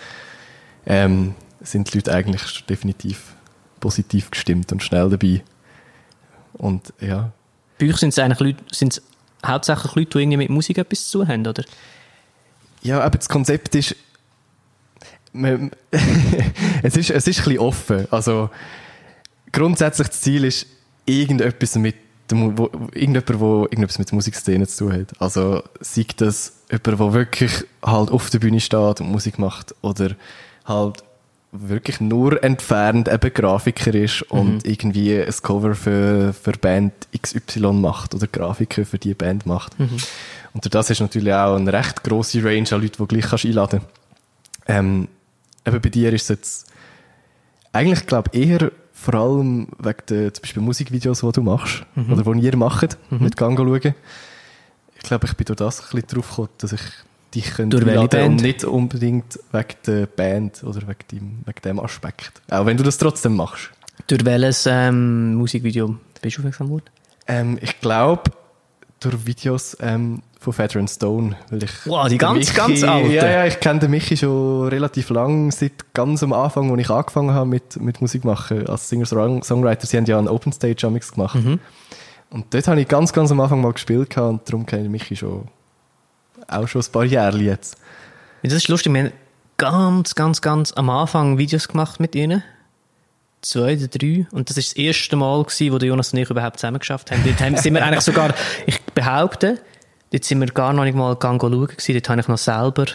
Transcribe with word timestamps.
ähm, 0.85 1.35
sind 1.61 1.93
die 1.93 1.97
Leute 1.97 2.13
eigentlich 2.13 2.65
definitiv 2.65 3.35
positiv 3.79 4.31
gestimmt 4.31 4.71
und 4.71 4.83
schnell 4.83 5.09
dabei. 5.09 5.43
Und 6.53 6.93
ja, 6.99 7.31
Bei 7.79 7.87
euch 7.89 7.97
sind 7.97 8.09
es 8.09 8.19
eigentlich 8.19 8.39
Leute, 8.39 8.63
sind 8.71 8.93
es 8.93 9.01
hauptsächlich 9.45 9.95
Leute, 9.95 10.09
die 10.11 10.23
irgendwie 10.23 10.37
mit 10.37 10.49
Musik 10.49 10.77
etwas 10.77 11.07
zu 11.07 11.27
haben, 11.27 11.47
oder? 11.47 11.63
Ja, 12.81 13.01
aber 13.01 13.17
das 13.17 13.29
Konzept 13.29 13.75
ist, 13.75 13.95
man, 15.31 15.71
es 16.83 16.97
ist, 16.97 17.09
es 17.09 17.27
ist 17.27 17.39
ein 17.39 17.43
bisschen 17.45 17.59
offen. 17.59 18.07
Also, 18.11 18.49
grundsätzlich 19.51 20.07
das 20.09 20.21
Ziel 20.21 20.43
ist, 20.43 20.65
irgendetwas 21.05 21.75
mit 21.75 21.95
wo, 22.31 22.65
irgendjemand, 22.93 23.29
der 23.29 23.35
irgendetwas 23.71 23.97
mit 23.97 24.09
der 24.11 24.15
Musikszene 24.15 24.67
zu 24.67 24.85
tun 24.85 24.93
hat. 24.93 25.19
Also, 25.19 25.63
sei 25.79 26.05
das 26.17 26.58
jemand, 26.71 26.87
der 26.87 27.13
wirklich 27.13 27.65
halt 27.83 28.11
auf 28.11 28.29
der 28.29 28.39
Bühne 28.39 28.59
steht 28.59 29.01
und 29.01 29.11
Musik 29.11 29.39
macht, 29.39 29.75
oder 29.81 30.11
halt 30.65 31.03
wirklich 31.51 31.99
nur 31.99 32.43
entfernt 32.43 33.07
eben 33.07 33.33
Grafiker 33.33 33.93
ist 33.95 34.21
und 34.23 34.65
irgendwie 34.67 35.19
ein 35.19 35.33
Cover 35.41 35.73
für, 35.73 36.31
für 36.33 36.51
Band 36.51 36.93
XY 37.19 37.73
macht 37.73 38.13
oder 38.13 38.27
Grafiker 38.27 38.85
für 38.85 38.99
die 38.99 39.15
Band 39.15 39.47
macht. 39.47 39.73
Und 40.53 40.63
durch 40.63 40.69
das 40.71 40.91
ist 40.91 40.99
natürlich 40.99 41.33
auch 41.33 41.55
eine 41.55 41.73
recht 41.73 42.03
grosse 42.03 42.43
Range 42.43 42.67
an 42.71 42.81
Leuten, 42.81 42.97
die 43.01 43.07
gleich 43.07 43.25
kannst 43.29 43.45
einladen. 43.45 43.81
Ähm, 44.67 45.07
Eben 45.65 45.81
bei 45.81 45.89
dir 45.89 46.13
ist 46.13 46.23
es 46.23 46.29
jetzt 46.29 46.65
eigentlich, 47.73 48.05
glaube 48.07 48.29
ich, 48.33 48.47
eher 48.47 48.71
vor 48.93 49.13
allem 49.13 49.67
wegen 49.77 49.97
der 50.09 50.33
zum 50.33 50.41
Beispiel 50.41 50.61
Musikvideos, 50.63 51.21
die 51.21 51.31
du 51.31 51.41
machst 51.41 51.83
oder 52.11 52.33
die 52.33 52.45
ihr 52.45 52.57
macht, 52.57 52.97
mit 53.09 53.37
Gang 53.37 53.57
schauen. 53.57 53.93
Ich 55.01 55.03
glaube, 55.03 55.27
ich 55.27 55.35
bin 55.35 55.45
durch 55.45 55.57
das 55.57 55.79
ein 55.79 55.85
bisschen 55.91 56.07
drauf 56.07 56.29
gekommen, 56.29 56.49
dass 56.57 56.73
ich 56.73 56.81
dich 57.33 57.51
könnte 57.51 57.77
einladen 57.77 58.23
und 58.23 58.41
nicht 58.41 58.63
unbedingt 58.63 59.39
wegen 59.51 59.75
der 59.85 60.05
Band 60.07 60.63
oder 60.63 60.81
wegen 60.81 61.07
dem, 61.11 61.41
wegen 61.45 61.61
dem 61.63 61.79
Aspekt. 61.79 62.41
Auch 62.49 62.65
wenn 62.65 62.77
du 62.77 62.83
das 62.83 62.97
trotzdem 62.97 63.35
machst. 63.35 63.69
Durch 64.07 64.25
welches 64.25 64.65
ähm, 64.65 65.35
Musikvideo 65.35 65.97
bist 66.21 66.37
du 66.37 66.41
aufmerksam 66.41 66.67
geworden? 66.67 66.85
Ähm, 67.27 67.59
ich 67.61 67.79
glaube, 67.79 68.31
durch 68.99 69.25
Videos 69.25 69.77
ähm, 69.79 70.21
von 70.39 70.53
Feather 70.53 70.79
and 70.79 70.89
Stone. 70.89 71.35
Weil 71.49 71.63
ich 71.63 71.71
Wow, 71.85 72.07
die 72.07 72.17
ganz, 72.17 72.53
ganz 72.53 72.83
alten? 72.83 73.11
Ja, 73.11 73.29
ja, 73.29 73.45
ich 73.45 73.59
kenne 73.59 73.79
den 73.79 73.91
Michi 73.91 74.17
schon 74.17 74.67
relativ 74.67 75.09
lang, 75.09 75.51
seit 75.51 75.93
ganz 75.93 76.23
am 76.23 76.33
Anfang, 76.33 76.71
als 76.71 76.81
ich 76.81 76.89
angefangen 76.89 77.31
habe 77.31 77.49
mit, 77.49 77.79
mit 77.79 78.01
Musik 78.01 78.25
machen, 78.25 78.67
als 78.67 78.89
Singer-Songwriter. 78.89 79.85
Sie 79.85 79.97
haben 79.97 80.05
ja 80.05 80.17
einen 80.17 80.27
Open 80.27 80.51
Stage 80.51 80.87
Amix 80.87 81.11
gemacht. 81.11 81.35
Mhm. 81.35 81.59
Und 82.29 82.53
dort 82.53 82.67
habe 82.67 82.81
ich 82.81 82.87
ganz, 82.87 83.11
ganz 83.13 83.31
am 83.31 83.39
Anfang 83.39 83.61
mal 83.61 83.73
gespielt 83.73 84.15
und 84.17 84.47
darum 84.47 84.65
kenne 84.65 84.83
ich 84.83 84.89
Michi 84.89 85.15
schon 85.15 85.47
auch 86.47 86.67
schon 86.67 86.81
ein 86.81 86.91
paar 86.91 87.05
Jahre 87.05 87.37
jetzt. 87.37 87.77
Das 88.43 88.53
ist 88.53 88.67
lustig, 88.67 88.93
wir 88.93 89.03
haben 89.03 89.11
ganz, 89.57 90.15
ganz, 90.15 90.41
ganz 90.41 90.71
am 90.73 90.89
Anfang 90.89 91.37
Videos 91.37 91.67
gemacht 91.67 91.99
mit 91.99 92.15
ihnen. 92.15 92.43
Zwei 93.41 93.77
oder 93.77 93.87
drei. 93.87 94.27
Und 94.31 94.49
das 94.49 94.57
ist 94.57 94.71
das 94.71 94.77
erste 94.77 95.15
Mal, 95.15 95.43
gewesen, 95.43 95.73
wo 95.73 95.77
Jonas 95.77 96.13
und 96.13 96.19
ich 96.19 96.29
überhaupt 96.29 96.59
zusammen 96.59 96.79
geschafft 96.79 97.11
haben. 97.11 97.23
Dort 97.23 97.59
sind 97.59 97.73
wir 97.73 97.85
eigentlich 97.85 98.01
sogar, 98.01 98.33
ich 98.65 98.81
behaupte, 98.93 99.59
dort 100.11 100.23
sind 100.23 100.39
wir 100.39 100.47
gar 100.47 100.73
noch 100.73 100.83
nicht 100.83 100.95
mal 100.95 101.13
gegangen 101.13 101.39
schauen. 101.39 101.51
Dort 101.51 102.09
habe 102.09 102.21
ich 102.21 102.27
noch 102.27 102.37
selber 102.37 102.85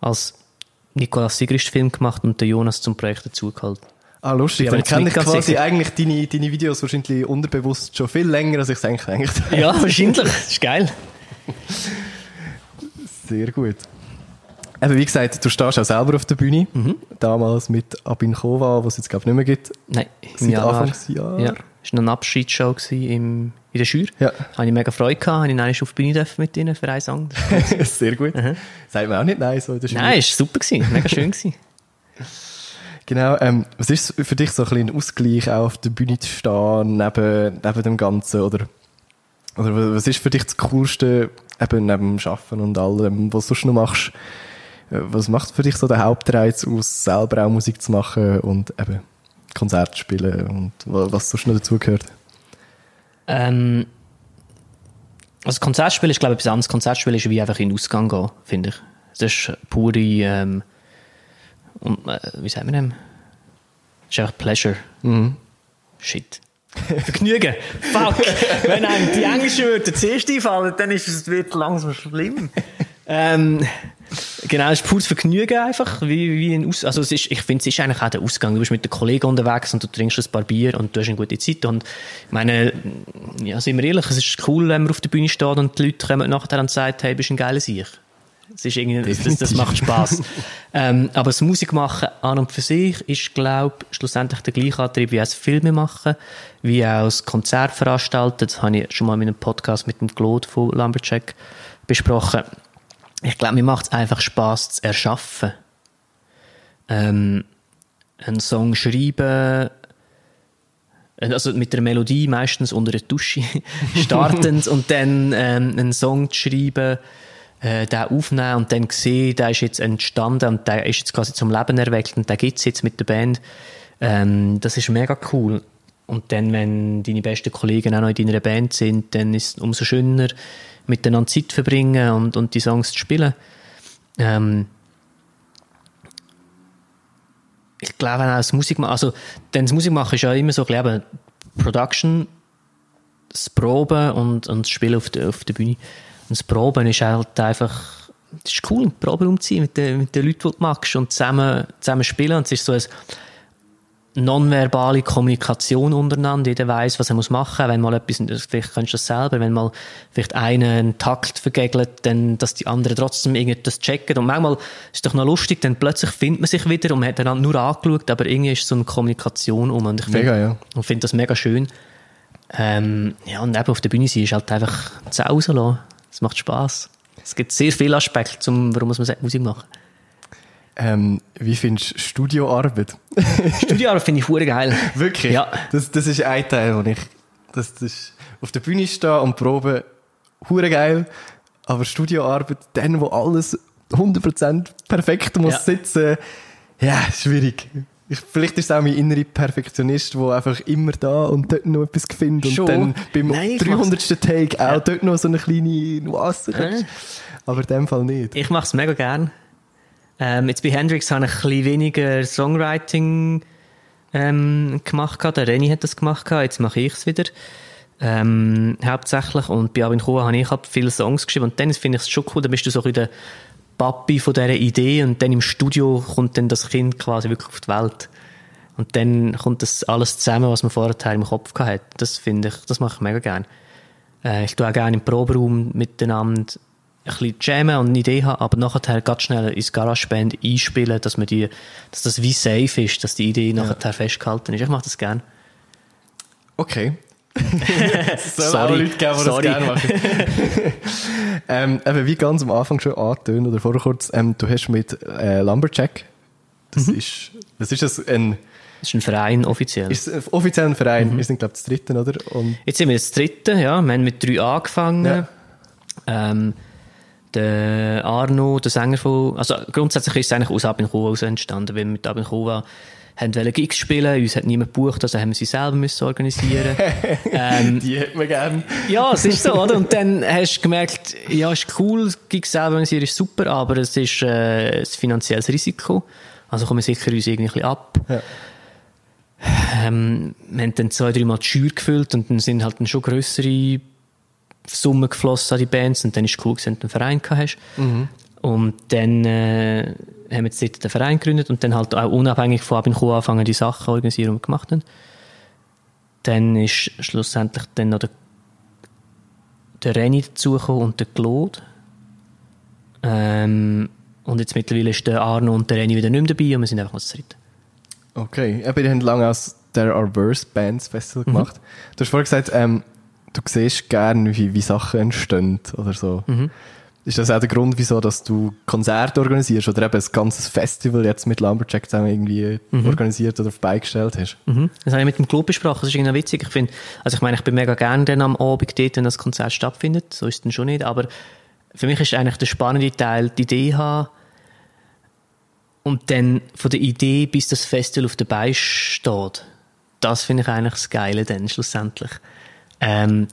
als 0.00 0.34
Nikolaus 0.94 1.38
Sigrist 1.38 1.68
Film 1.68 1.92
gemacht 1.92 2.24
und 2.24 2.40
der 2.40 2.48
Jonas 2.48 2.80
zum 2.80 2.96
Projekt 2.96 3.26
dazugehalten. 3.26 3.86
Ah, 4.20 4.32
lustig. 4.32 4.66
Ja, 4.66 4.72
Dann 4.72 4.82
kenne 4.82 5.08
ich 5.08 5.14
quasi 5.14 5.42
sicher. 5.42 5.62
eigentlich 5.62 5.90
deine, 5.90 6.26
deine 6.26 6.50
Videos 6.50 6.82
wahrscheinlich 6.82 7.24
unterbewusst 7.24 7.96
schon 7.96 8.08
viel 8.08 8.26
länger, 8.28 8.58
als 8.58 8.68
ich 8.68 8.78
es 8.78 8.84
eigentlich 8.84 9.06
gedacht 9.06 9.42
habe. 9.46 9.56
Ja, 9.60 9.80
wahrscheinlich. 9.80 10.16
Das 10.16 10.48
ist 10.50 10.60
geil. 10.60 10.90
Sehr 13.28 13.52
gut. 13.52 13.76
Eben, 14.80 14.96
wie 14.96 15.04
gesagt, 15.04 15.44
du 15.44 15.48
stehst 15.48 15.78
auch 15.78 15.84
selber 15.84 16.14
auf 16.14 16.24
der 16.24 16.34
Bühne. 16.36 16.66
Mhm. 16.72 16.96
Damals 17.18 17.68
mit 17.68 17.96
Abin 18.06 18.32
Kova, 18.32 18.84
was 18.84 18.94
es 18.94 18.98
jetzt, 18.98 19.10
glaube 19.10 19.22
ich, 19.22 19.26
nicht 19.26 19.34
mehr 19.34 19.44
gibt. 19.44 19.72
Nein, 19.88 20.06
im 20.40 20.50
Januar. 20.50 20.80
Anfangsjahr? 20.80 21.38
Ja. 21.40 21.54
Es 21.82 21.92
war 21.92 21.96
noch 21.96 22.02
eine 22.02 22.12
Abschiedsshow 22.12 22.74
in 22.90 23.52
der 23.74 23.84
Schür. 23.84 24.06
Ja. 24.18 24.32
Habe 24.56 24.66
ich 24.66 24.72
mega 24.72 24.90
Freude 24.90 25.16
gehabt. 25.16 25.36
Habe 25.36 25.46
ich 25.46 25.50
einmal 25.52 25.70
auf 25.70 25.92
die 25.92 26.02
Bühne 26.02 26.26
mit 26.36 26.56
ihnen 26.56 26.74
für 26.74 26.88
einen 26.88 27.00
Song. 27.00 27.28
Sehr 27.80 28.16
gut. 28.16 28.34
Sagt 28.88 29.08
man 29.08 29.18
auch 29.18 29.24
nicht 29.24 29.38
nein, 29.38 29.60
so 29.60 29.74
in 29.74 29.80
der 29.80 29.88
Schule. 29.88 30.00
Nein, 30.00 30.18
es 30.18 30.30
war 30.30 30.46
super. 30.46 30.58
Gewesen. 30.58 30.92
Mega 30.92 31.08
schön. 31.08 31.30
Gewesen. 31.30 31.54
Genau. 33.08 33.38
Ähm, 33.40 33.64
was 33.78 33.88
ist 33.88 34.12
für 34.18 34.36
dich 34.36 34.50
so 34.50 34.64
ein 34.64 34.68
bisschen 34.68 34.90
ein 34.90 34.94
Ausgleich, 34.94 35.48
auch 35.50 35.64
auf 35.64 35.78
der 35.78 35.88
Bühne 35.88 36.18
zu 36.18 36.28
stehen, 36.28 36.98
neben, 36.98 37.58
neben 37.64 37.82
dem 37.82 37.96
Ganzen? 37.96 38.42
Oder, 38.42 38.68
oder 39.56 39.94
was 39.94 40.06
ist 40.06 40.18
für 40.18 40.28
dich 40.28 40.44
das 40.44 40.58
Coolste, 40.58 41.30
eben 41.58 41.86
neben 41.86 42.18
dem 42.18 42.30
Arbeiten 42.30 42.60
und 42.60 42.76
allem, 42.76 43.32
was 43.32 43.46
du 43.46 43.54
sonst 43.54 43.64
noch 43.64 43.72
machst? 43.72 44.12
Äh, 44.90 45.00
Was 45.10 45.30
macht 45.30 45.52
für 45.52 45.62
dich 45.62 45.76
so 45.76 45.88
den 45.88 46.04
Hauptreiz 46.04 46.66
aus, 46.66 47.04
selber 47.04 47.46
auch 47.46 47.48
Musik 47.48 47.80
zu 47.80 47.92
machen 47.92 48.40
und 48.40 48.74
eben 48.78 49.00
Konzerte 49.54 49.92
zu 49.92 49.98
spielen 50.00 50.46
und 50.46 50.72
wa- 50.84 51.08
was 51.10 51.30
sonst 51.30 51.46
noch 51.46 51.54
dazugehört? 51.54 52.04
Ähm, 53.26 53.86
also 55.46 55.60
Konzertspiel 55.60 56.10
ist, 56.10 56.20
glaube 56.20 56.34
ich, 56.34 56.40
etwas 56.40 56.52
anderes. 56.52 56.68
Konzertspiel 56.68 57.14
ist 57.14 57.30
wie 57.30 57.40
einfach 57.40 57.58
in 57.58 57.70
den 57.70 57.74
Ausgang 57.74 58.10
gehen, 58.10 58.28
finde 58.44 58.68
ich. 58.68 58.74
Das 59.18 59.32
ist 59.32 59.56
pure, 59.70 59.98
ähm, 59.98 60.62
und, 61.80 62.06
äh, 62.06 62.18
wie 62.40 62.48
sagt 62.48 62.64
man 62.66 62.74
dem? 62.74 62.90
Das 62.90 62.98
ist 64.10 64.18
einfach 64.20 64.38
Pleasure. 64.38 64.76
Shit. 65.98 66.40
Vergnügen. 67.04 67.54
Fuck. 67.92 68.16
Wenn 68.64 68.84
einem 68.84 69.12
die 69.12 69.24
englischen 69.24 69.64
Wörter 69.64 69.94
zuerst 69.94 70.30
einfallen, 70.30 70.74
dann 70.76 70.90
ist 70.90 71.08
es 71.08 71.26
wird 71.26 71.54
langsam 71.54 71.94
schlimm. 71.94 72.50
ähm, 73.06 73.66
genau, 74.46 74.70
es 74.70 74.80
ist 74.80 74.88
pures 74.88 75.06
Vergnügen 75.06 75.58
einfach, 75.58 76.02
wie, 76.02 76.38
wie 76.38 76.54
ein 76.54 76.68
Aus 76.68 76.84
also 76.84 77.00
es 77.00 77.10
ist, 77.10 77.30
ich 77.30 77.42
finde, 77.42 77.62
es 77.62 77.66
ist 77.66 77.80
eigentlich 77.80 78.02
auch 78.02 78.10
der 78.10 78.20
Ausgang. 78.20 78.54
Du 78.54 78.60
bist 78.60 78.70
mit 78.70 78.84
den 78.84 78.90
Kollegen 78.90 79.26
unterwegs 79.26 79.72
und 79.72 79.82
du 79.82 79.86
trinkst 79.86 80.18
ein 80.18 80.30
paar 80.30 80.42
Bier 80.42 80.78
und 80.78 80.94
du 80.94 81.00
hast 81.00 81.08
eine 81.08 81.16
gute 81.16 81.38
Zeit 81.38 81.64
und 81.64 81.84
ich 81.84 82.32
meine, 82.32 82.72
ja, 83.42 83.60
sind 83.60 83.76
wir 83.76 83.84
ehrlich, 83.84 84.06
es 84.10 84.18
ist 84.18 84.48
cool, 84.48 84.68
wenn 84.68 84.82
man 84.82 84.90
auf 84.90 85.00
der 85.00 85.08
Bühne 85.08 85.28
steht 85.28 85.58
und 85.58 85.78
die 85.78 85.86
Leute 85.86 86.06
kommen 86.06 86.30
nachher 86.30 86.60
und 86.60 86.70
sagen, 86.70 86.96
hey, 87.00 87.14
bist 87.14 87.30
ein 87.30 87.36
geiler 87.36 87.60
Sieg. 87.60 87.86
Es 88.58 88.64
ist 88.64 88.76
irgendwie, 88.76 89.00
das, 89.14 89.36
das 89.36 89.54
macht 89.54 89.78
Spaß. 89.78 90.20
ähm, 90.74 91.10
aber 91.14 91.28
das 91.28 91.40
Musikmachen 91.42 92.08
an 92.22 92.40
und 92.40 92.50
für 92.50 92.60
sich 92.60 93.00
ist, 93.08 93.32
glaube 93.32 93.76
ich, 93.88 93.96
schlussendlich 93.96 94.40
der 94.40 94.52
gleiche 94.52 94.82
Antrieb 94.82 95.12
wie 95.12 95.20
auch 95.20 95.22
das 95.22 95.34
Filme 95.34 95.70
machen, 95.70 96.16
wie 96.62 96.84
auch 96.84 97.04
das 97.04 97.24
Konzert 97.24 97.70
veranstalten. 97.70 98.46
Das 98.48 98.60
habe 98.60 98.78
ich 98.78 98.92
schon 98.92 99.06
mal 99.06 99.14
in 99.14 99.22
einem 99.22 99.36
Podcast 99.36 99.86
mit 99.86 100.00
dem 100.00 100.12
Claude 100.12 100.48
von 100.48 100.70
Lumberjack 100.70 101.36
besprochen. 101.86 102.42
Ich 103.22 103.38
glaube, 103.38 103.54
mir 103.54 103.62
macht 103.62 103.86
es 103.86 103.92
einfach 103.92 104.20
Spaß 104.20 104.70
zu 104.70 104.82
erschaffen. 104.82 105.52
Ähm, 106.88 107.44
einen 108.18 108.40
Song 108.40 108.74
schreiben, 108.74 109.70
also 111.20 111.52
mit 111.52 111.72
der 111.72 111.80
Melodie 111.80 112.26
meistens 112.26 112.72
unter 112.72 112.90
der 112.90 113.02
Dusche 113.02 113.44
startend 113.94 114.66
und 114.68 114.90
dann 114.90 115.32
ähm, 115.32 115.76
einen 115.78 115.92
Song 115.92 116.28
zu 116.28 116.40
schreiben, 116.40 116.98
äh, 117.60 117.86
den 117.86 118.04
aufnehmen 118.04 118.56
und 118.56 118.72
dann 118.72 118.88
sehen, 118.90 119.36
der 119.36 119.50
ist 119.50 119.60
jetzt 119.60 119.80
entstanden 119.80 120.48
und 120.48 120.68
der 120.68 120.86
ist 120.86 120.98
jetzt 120.98 121.12
quasi 121.12 121.32
zum 121.32 121.50
Leben 121.50 121.78
erweckt 121.78 122.16
und 122.16 122.28
der 122.28 122.36
gibt's 122.36 122.64
jetzt 122.64 122.84
mit 122.84 122.98
der 123.00 123.04
Band. 123.04 123.40
Ähm, 124.00 124.60
das 124.60 124.76
ist 124.76 124.88
mega 124.88 125.18
cool. 125.32 125.62
Und 126.06 126.32
dann, 126.32 126.52
wenn 126.52 127.02
deine 127.02 127.20
besten 127.20 127.52
Kollegen 127.52 127.94
auch 127.94 128.00
noch 128.00 128.08
in 128.08 128.26
deiner 128.26 128.40
Band 128.40 128.72
sind, 128.72 129.14
dann 129.14 129.34
ist 129.34 129.58
es 129.58 129.62
umso 129.62 129.84
schöner, 129.84 130.28
miteinander 130.86 131.26
Zeit 131.26 131.46
zu 131.50 131.56
verbringen 131.56 132.10
und, 132.12 132.36
und 132.36 132.54
die 132.54 132.60
Songs 132.60 132.92
zu 132.92 132.98
spielen. 132.98 133.34
Ähm, 134.18 134.66
ich 137.80 137.96
glaube 137.98 138.24
auch 138.24 138.36
das 138.36 138.52
Musikmachen, 138.52 138.90
also 138.90 139.12
denn 139.54 139.66
das 139.66 139.72
Musikmachen 139.72 140.14
ist 140.14 140.22
ja 140.22 140.32
immer 140.32 140.52
so 140.52 140.66
ein 140.66 140.82
bisschen 140.82 141.02
Production, 141.58 142.26
das 143.28 143.50
Proben 143.50 144.12
und, 144.12 144.48
und 144.48 144.62
das 144.62 144.70
Spielen 144.70 144.94
auf 144.94 145.10
der, 145.10 145.28
auf 145.28 145.44
der 145.44 145.54
Bühne. 145.54 145.76
Und 146.28 146.38
das 146.38 146.42
Proben 146.42 146.86
ist 146.86 147.00
halt 147.00 147.38
einfach, 147.40 148.10
das 148.42 148.52
ist 148.52 148.70
cool, 148.70 148.90
Proben 149.00 149.28
umziehen 149.28 149.62
mit 149.62 149.76
den, 149.76 149.98
mit 149.98 150.14
den 150.14 150.26
Leuten, 150.26 150.48
die 150.48 150.50
du 150.50 150.56
magst 150.58 150.94
und 150.96 151.12
zusammen, 151.12 151.66
zusammen 151.80 152.04
spielen. 152.04 152.36
Und 152.36 152.46
es 152.46 152.52
ist 152.52 152.64
so 152.64 152.72
eine 152.72 152.82
nonverbale 154.14 155.02
Kommunikation 155.02 155.92
untereinander. 155.92 156.50
Jeder 156.50 156.68
weiß, 156.68 156.98
was 156.98 157.08
er 157.08 157.14
muss 157.14 157.30
machen 157.30 157.64
muss. 157.64 157.72
Wenn 157.72 157.80
mal 157.80 157.94
etwas, 157.94 158.46
vielleicht 158.48 158.74
kannst 158.74 158.92
du 158.92 158.96
das 158.96 159.06
selber, 159.06 159.40
wenn 159.40 159.52
mal 159.52 159.70
vielleicht 160.10 160.34
einer 160.34 160.68
einen 160.68 160.98
Takt 160.98 161.38
vergegelt, 161.38 161.90
dann, 162.02 162.36
dass 162.38 162.54
die 162.54 162.66
anderen 162.66 162.96
trotzdem 162.96 163.34
irgendwie 163.34 163.60
das 163.62 163.78
checken. 163.78 164.18
Und 164.18 164.26
manchmal 164.26 164.54
ist 164.54 164.60
es 164.92 165.02
doch 165.02 165.14
noch 165.14 165.24
lustig, 165.24 165.60
dann 165.60 165.76
plötzlich 165.76 166.10
findet 166.10 166.40
man 166.40 166.48
sich 166.48 166.68
wieder 166.68 166.92
und 166.92 167.00
man 167.00 167.08
hat 167.08 167.20
einander 167.20 167.42
nur 167.42 167.54
angeschaut, 167.54 168.10
aber 168.10 168.26
irgendwie 168.26 168.52
ist 168.52 168.66
so 168.66 168.74
eine 168.74 168.84
Kommunikation 168.84 169.70
um. 169.70 169.86
Und 169.86 170.00
ich 170.00 170.08
Mega, 170.08 170.36
ja. 170.36 170.56
Und 170.74 170.82
finde 170.82 171.02
das 171.02 171.12
mega 171.12 171.34
schön. 171.36 171.68
Ähm, 172.50 173.14
ja, 173.26 173.40
und 173.40 173.56
eben 173.56 173.68
auf 173.68 173.80
der 173.80 173.88
Bühne 173.88 174.08
sein 174.08 174.22
ist 174.22 174.32
halt 174.32 174.50
einfach 174.50 174.90
zu 175.10 175.24
Hause 175.24 175.52
lassen. 175.52 175.78
Es 176.18 176.22
macht 176.22 176.36
Spass. 176.36 176.90
Es 177.22 177.36
gibt 177.36 177.52
sehr 177.52 177.70
viele 177.70 177.96
Aspekte, 177.96 178.40
zum, 178.40 178.74
warum 178.74 178.88
muss 178.88 178.98
man 178.98 179.06
Musik 179.20 179.40
machen. 179.40 179.62
Ähm, 180.74 181.20
wie 181.38 181.54
findest 181.54 181.94
du 181.94 181.98
Studioarbeit? 182.00 182.96
Studioarbeit 183.62 184.02
finde 184.02 184.20
ich 184.20 184.26
hure 184.26 184.44
geil. 184.44 184.76
Wirklich? 184.96 185.32
Ja. 185.32 185.46
Das, 185.70 185.92
das 185.92 186.08
ist 186.08 186.20
ein 186.24 186.48
Teil, 186.48 186.74
wo 186.74 186.80
ich, 186.90 186.98
das, 187.52 187.72
das 187.74 187.82
ist 187.82 188.14
auf 188.40 188.50
der 188.50 188.58
Bühne 188.58 188.84
stehen 188.88 189.20
und 189.20 189.36
proben, 189.36 189.84
hure 190.48 190.68
geil. 190.70 191.06
Aber 191.66 191.84
Studioarbeit, 191.84 192.58
dann, 192.72 193.00
wo 193.00 193.06
alles 193.10 193.56
100% 193.92 194.66
perfekt 194.88 195.38
muss 195.38 195.52
Ja. 195.52 195.60
sitzen, 195.60 196.16
ja, 196.80 197.00
schwierig. 197.12 197.70
Ich, 198.10 198.20
vielleicht 198.20 198.56
ist 198.56 198.66
es 198.66 198.70
auch 198.70 198.80
mein 198.80 198.94
innerer 198.94 199.24
Perfektionist, 199.24 200.14
der 200.14 200.28
einfach 200.30 200.60
immer 200.60 200.92
da 200.92 201.24
und 201.26 201.52
dort 201.52 201.66
noch 201.66 201.82
etwas 201.82 202.04
findet 202.16 202.52
Schon. 202.52 202.64
und 202.66 202.70
dann 202.70 202.94
beim 203.12 203.26
Nein, 203.28 203.50
ich 203.50 203.58
300. 203.62 204.20
Take 204.20 204.56
auch 204.56 204.72
Ja. 204.72 204.80
dort 204.80 205.02
noch 205.02 205.18
so 205.18 205.28
eine 205.28 205.38
kleine 205.38 206.00
Nuance. 206.00 206.50
Äh. 206.52 206.84
Aber 207.44 207.60
in 207.60 207.66
dem 207.66 207.86
Fall 207.88 208.04
nicht. 208.04 208.34
Ich 208.34 208.48
mache 208.50 208.64
es 208.64 208.72
mega 208.74 208.94
gern. 208.94 209.30
Ähm, 210.18 210.48
jetzt 210.48 210.62
bei 210.62 210.70
Hendrix 210.70 211.10
habe 211.10 211.26
ich 211.26 211.30
ein 211.32 211.36
bisschen 211.42 211.64
weniger 211.64 212.24
Songwriting 212.24 213.42
ähm, 214.14 214.80
gemacht. 214.84 215.22
Der 215.36 215.46
Renny 215.46 215.68
hat 215.68 215.84
das 215.84 215.96
gemacht. 215.96 216.30
Jetzt 216.30 216.60
mache 216.60 216.80
ich 216.80 216.94
es 216.94 217.06
wieder. 217.06 217.24
Ähm, 218.00 218.78
hauptsächlich. 218.84 219.48
Und 219.48 219.74
bei 219.74 219.84
Abin 219.84 219.98
Chua 219.98 220.24
habe 220.24 220.36
ich 220.36 220.50
halt 220.50 220.66
viele 220.66 220.90
Songs 220.90 221.26
geschrieben. 221.26 221.44
Und 221.44 221.60
dann 221.60 221.72
finde 221.74 221.96
ich 221.96 222.02
es 222.02 222.08
schon 222.08 222.24
cool, 222.34 222.42
da 222.42 222.48
bist 222.48 222.64
du 222.64 222.70
so 222.70 222.80
in 222.82 222.92
der 222.92 223.10
Papi 223.78 224.18
von 224.18 224.34
dieser 224.34 224.50
Idee 224.50 225.04
und 225.04 225.22
dann 225.22 225.32
im 225.32 225.40
Studio 225.40 226.04
kommt 226.06 226.36
dann 226.36 226.48
das 226.48 226.68
Kind 226.68 226.98
quasi 226.98 227.30
wirklich 227.30 227.48
auf 227.48 227.60
die 227.60 227.68
Welt. 227.68 228.10
Und 228.76 228.94
dann 228.94 229.36
kommt 229.36 229.62
das 229.62 229.84
alles 229.84 230.18
zusammen, 230.18 230.50
was 230.50 230.62
man 230.62 230.70
vorher 230.70 231.12
im 231.12 231.24
Kopf 231.24 231.52
hatte. 231.58 231.84
Das 231.96 232.18
finde 232.18 232.48
ich, 232.48 232.54
das 232.66 232.80
mache 232.80 232.96
ich 232.96 233.00
mega 233.00 233.18
gerne. 233.18 233.46
Äh, 234.24 234.44
ich 234.44 234.56
tue 234.56 234.68
auch 234.68 234.72
gerne 234.72 234.96
im 234.96 235.04
Proberaum 235.04 235.70
miteinander 235.72 236.42
ein 237.04 237.18
bisschen 237.18 237.36
jammen 237.40 237.76
und 237.76 237.88
eine 237.88 237.98
Idee 237.98 238.24
haben, 238.24 238.40
aber 238.40 238.58
nachher 238.58 239.00
ganz 239.00 239.22
schnell 239.22 239.48
ins 239.48 239.72
GarageBand 239.72 240.38
einspielen, 240.44 241.00
dass 241.00 241.16
man 241.16 241.26
die, 241.26 241.48
dass 241.90 242.02
das 242.02 242.22
wie 242.22 242.32
safe 242.32 242.82
ist, 242.82 243.02
dass 243.02 243.14
die 243.14 243.30
Idee 243.30 243.52
nachher 243.52 243.92
festgehalten 243.92 244.54
ist. 244.54 244.60
Ich 244.60 244.68
mache 244.68 244.84
das 244.84 244.98
gerne. 244.98 245.22
Okay. 246.56 246.96
Es 248.14 248.36
soll 248.36 248.56
auch 248.56 248.70
Leute 248.70 248.96
geben, 248.96 249.18
die 249.18 249.24
das 249.24 249.40
gerne 249.40 249.66
machen. 249.66 249.90
ähm, 251.48 251.80
eben 251.86 252.06
wie 252.06 252.14
ganz 252.16 252.42
am 252.42 252.50
Anfang 252.50 252.80
schon 252.80 252.94
angetönt, 252.94 253.46
oder 253.46 253.60
vorher 253.60 253.80
kurz, 253.80 254.10
ähm, 254.12 254.34
du 254.38 254.48
hast 254.48 254.68
mit 254.68 254.98
äh, 255.04 255.40
Lumberjack, 255.42 256.04
das 256.70 256.86
Mhm. 256.88 256.94
ist, 256.94 257.30
das 257.58 257.72
ist 257.72 257.82
das 257.82 258.06
ein, 258.08 258.36
Das 258.80 258.88
ist 258.90 258.94
ein 258.94 259.00
Verein, 259.00 259.44
offiziell. 259.44 259.90
ist 259.90 260.08
ein 260.08 260.22
offizieller 260.32 260.74
Verein, 260.74 261.10
Mhm. 261.12 261.16
wir 261.16 261.24
sind 261.24 261.38
glaube 261.38 261.52
ich 261.54 261.60
das 261.60 261.64
dritte, 261.64 261.94
oder? 261.94 262.12
Und, 262.34 262.56
Jetzt 262.66 262.78
sind 262.78 262.88
wir 262.88 262.96
das 262.96 263.10
dritte, 263.12 263.52
ja. 263.52 263.80
Wir 263.80 263.92
haben 263.92 264.04
mit 264.04 264.22
drei 264.24 264.40
angefangen. 264.40 265.04
Ja. 265.04 265.28
Ähm, 266.06 266.54
der 267.34 268.04
Arno, 268.04 268.58
der 268.58 268.70
Sänger 268.70 268.96
von, 268.96 269.36
also 269.36 269.54
grundsätzlich 269.70 270.16
ist 270.16 270.26
es 270.26 270.32
eigentlich 270.32 270.50
aus 270.50 270.64
Abin 270.64 270.88
Chua 270.90 271.10
aus 271.10 271.22
entstanden, 271.22 271.68
weil 271.76 271.84
wir 271.84 271.92
mit 271.92 272.06
Abin 272.06 272.24
Chua 272.24 272.64
haben 273.18 273.52
Gigs 273.52 273.76
spielen, 273.76 274.22
uns 274.22 274.36
hat 274.36 274.46
niemand 274.46 274.72
gebucht, 274.72 275.02
also 275.02 275.18
haben 275.18 275.30
wir 275.30 275.34
sie 275.34 275.44
selber 275.44 275.76
müssen 275.76 276.04
organisieren. 276.04 276.76
ähm, 277.32 277.80
die 277.80 277.98
hat 277.98 278.14
man 278.14 278.28
gerne. 278.28 278.62
ja, 278.88 279.12
es 279.12 279.24
ist 279.24 279.42
so, 279.42 279.54
oder? 279.54 279.76
Und 279.76 279.92
dann 279.92 280.24
hast 280.24 280.58
du 280.58 280.62
gemerkt, 280.62 281.16
ja, 281.28 281.50
ist 281.52 281.66
cool, 281.78 282.12
Gigs 282.28 282.52
selber 282.52 282.68
organisieren 282.68 283.02
ist 283.02 283.16
super, 283.16 283.48
aber 283.48 283.78
es 283.78 283.96
ist 283.96 284.22
äh, 284.22 284.80
ein 284.80 284.86
finanzielles 284.86 285.48
Risiko. 285.48 286.04
Also 286.48 286.66
kommen 286.66 286.78
wir 286.78 286.82
sicher 286.82 287.10
uns 287.10 287.26
irgendwie 287.26 287.50
ein 287.50 287.52
bisschen 287.52 287.64
ab. 287.64 288.00
Ja. 288.08 288.22
Ähm, 289.84 290.34
wir 290.48 290.62
haben 290.62 290.74
dann 290.74 290.90
zwei, 290.90 291.12
dreimal 291.12 291.38
die 291.38 291.46
Schür 291.46 291.70
gefüllt 291.70 292.14
und 292.14 292.30
dann 292.30 292.38
sind 292.38 292.62
halt 292.62 292.78
dann 292.78 292.86
schon 292.86 293.02
grössere 293.02 293.80
Summen 294.66 295.08
geflossen 295.08 295.54
an 295.54 295.58
die 295.60 295.66
Bands 295.66 296.04
und 296.04 296.16
dann 296.16 296.24
ist 296.24 296.38
es 296.38 296.44
cool, 296.44 296.56
wenn 296.64 296.74
du 296.74 296.82
einen 296.82 296.90
Verein 296.90 297.22
gehabt 297.22 297.40
hast. 297.40 297.58
Und 298.48 298.72
dann 298.88 299.26
äh, 299.26 299.94
haben 300.30 300.44
wir 300.44 300.44
jetzt 300.44 300.62
dort 300.62 300.82
den 300.82 300.90
Verein 300.90 301.18
gegründet 301.18 301.50
und 301.50 301.62
dann 301.62 301.74
halt 301.74 301.94
auch 301.94 302.10
unabhängig 302.10 302.62
von 302.62 302.78
Abin 302.78 302.94
Kuh 302.94 303.12
angefangen, 303.12 303.44
die 303.44 303.52
Sachen 303.52 303.84
zu 303.84 303.90
organisieren, 303.90 304.32
wir 304.32 304.40
gemacht 304.40 304.72
haben. 304.72 304.82
Dann 306.22 306.56
ist 306.56 306.92
schlussendlich 306.98 307.64
dann 307.74 307.90
noch 307.90 307.98
der, 307.98 308.08
der 309.82 309.96
Renny 309.96 310.22
dazugekommen 310.22 310.82
und 310.82 310.98
der 310.98 311.08
Claude. 311.08 311.58
Ähm, 313.02 313.90
und 314.24 314.40
jetzt 314.40 314.54
mittlerweile 314.54 314.90
ist 314.90 315.06
der 315.06 315.20
Arno 315.20 315.54
und 315.54 315.68
der 315.68 315.76
Renny 315.76 315.94
wieder 315.94 316.08
nicht 316.08 316.22
mehr 316.22 316.34
dabei 316.34 316.56
und 316.56 316.62
wir 316.62 316.68
sind 316.68 316.80
einfach 316.80 316.94
noch 316.94 317.00
zu 317.00 317.18
dritt. 317.18 317.36
Okay, 318.14 318.64
eben, 318.66 318.82
die 318.82 318.88
haben 318.88 319.00
lange 319.02 319.26
als 319.26 319.56
There 319.74 319.94
Are 319.94 320.10
Worse 320.16 320.46
Bands 320.54 320.88
Festival 320.88 321.24
gemacht. 321.24 321.60
Du 321.96 322.00
hast 322.00 322.08
vorhin 322.08 322.24
gesagt, 322.24 322.50
ähm, 322.54 322.82
du 323.34 323.42
siehst 323.44 323.90
gerne, 323.90 324.34
wie, 324.34 324.54
wie 324.54 324.62
Sachen 324.62 325.00
entstehen 325.00 325.60
oder 325.76 325.92
so. 325.92 326.24
Ist 327.08 327.16
das 327.16 327.30
auch 327.30 327.40
der 327.40 327.48
Grund, 327.48 327.78
wieso 327.78 328.02
dass 328.02 328.22
du 328.22 328.54
Konzerte 328.66 329.22
organisierst 329.22 329.66
oder 329.66 329.86
eben 329.86 329.98
ein 329.98 330.12
ganzes 330.12 330.46
Festival 330.46 331.06
jetzt 331.06 331.26
mit 331.26 331.40
Lumberjack 331.40 331.88
zusammen 331.88 332.08
irgendwie 332.08 332.60
organisiert 332.70 333.40
oder 333.40 333.50
vorbeigestellt 333.50 334.18
hast? 334.18 334.36
Mhm. 334.44 334.68
Das 334.84 334.92
habe 334.92 335.00
ich 335.00 335.06
mit 335.06 335.16
dem 335.16 335.26
Club 335.26 335.46
besprochen. 335.46 335.80
Das 335.80 335.88
ist 335.88 335.94
irgendwie 335.94 336.12
witzig. 336.12 336.42
Ich 336.42 336.50
finde, 336.50 336.70
also 337.04 337.14
ich 337.14 337.22
meine, 337.22 337.38
ich 337.38 337.44
bin 337.44 337.54
mega 337.54 337.74
gerne 337.76 338.04
dann 338.04 338.20
am 338.20 338.36
Abend 338.36 338.78
dort, 338.78 338.96
wenn 338.98 339.04
das 339.04 339.16
Konzert 339.16 339.54
stattfindet. 339.54 340.12
So 340.12 340.26
ist 340.26 340.34
es 340.34 340.40
dann 340.42 340.52
schon 340.52 340.66
nicht. 340.66 340.84
Aber 340.84 341.08
für 341.74 341.86
mich 341.86 341.98
ist 341.98 342.12
eigentlich 342.12 342.36
der 342.36 342.44
spannende 342.44 342.90
Teil, 342.90 343.30
die 343.30 343.44
Idee 343.44 343.74
haben 343.74 344.08
und 345.82 346.10
dann 346.10 346.42
von 346.54 346.70
der 346.70 346.80
Idee 346.80 347.24
bis 347.24 347.48
das 347.48 347.64
Festival 347.64 348.04
auf 348.04 348.16
der 348.16 348.26
Beine 348.26 348.52
steht. 348.52 349.46
Das 350.00 350.24
finde 350.24 350.42
ich 350.42 350.48
eigentlich 350.50 350.74
das 350.74 350.90
Geile 350.90 351.24
dann 351.24 351.48
schlussendlich. 351.48 352.10
Ähm, 352.82 353.28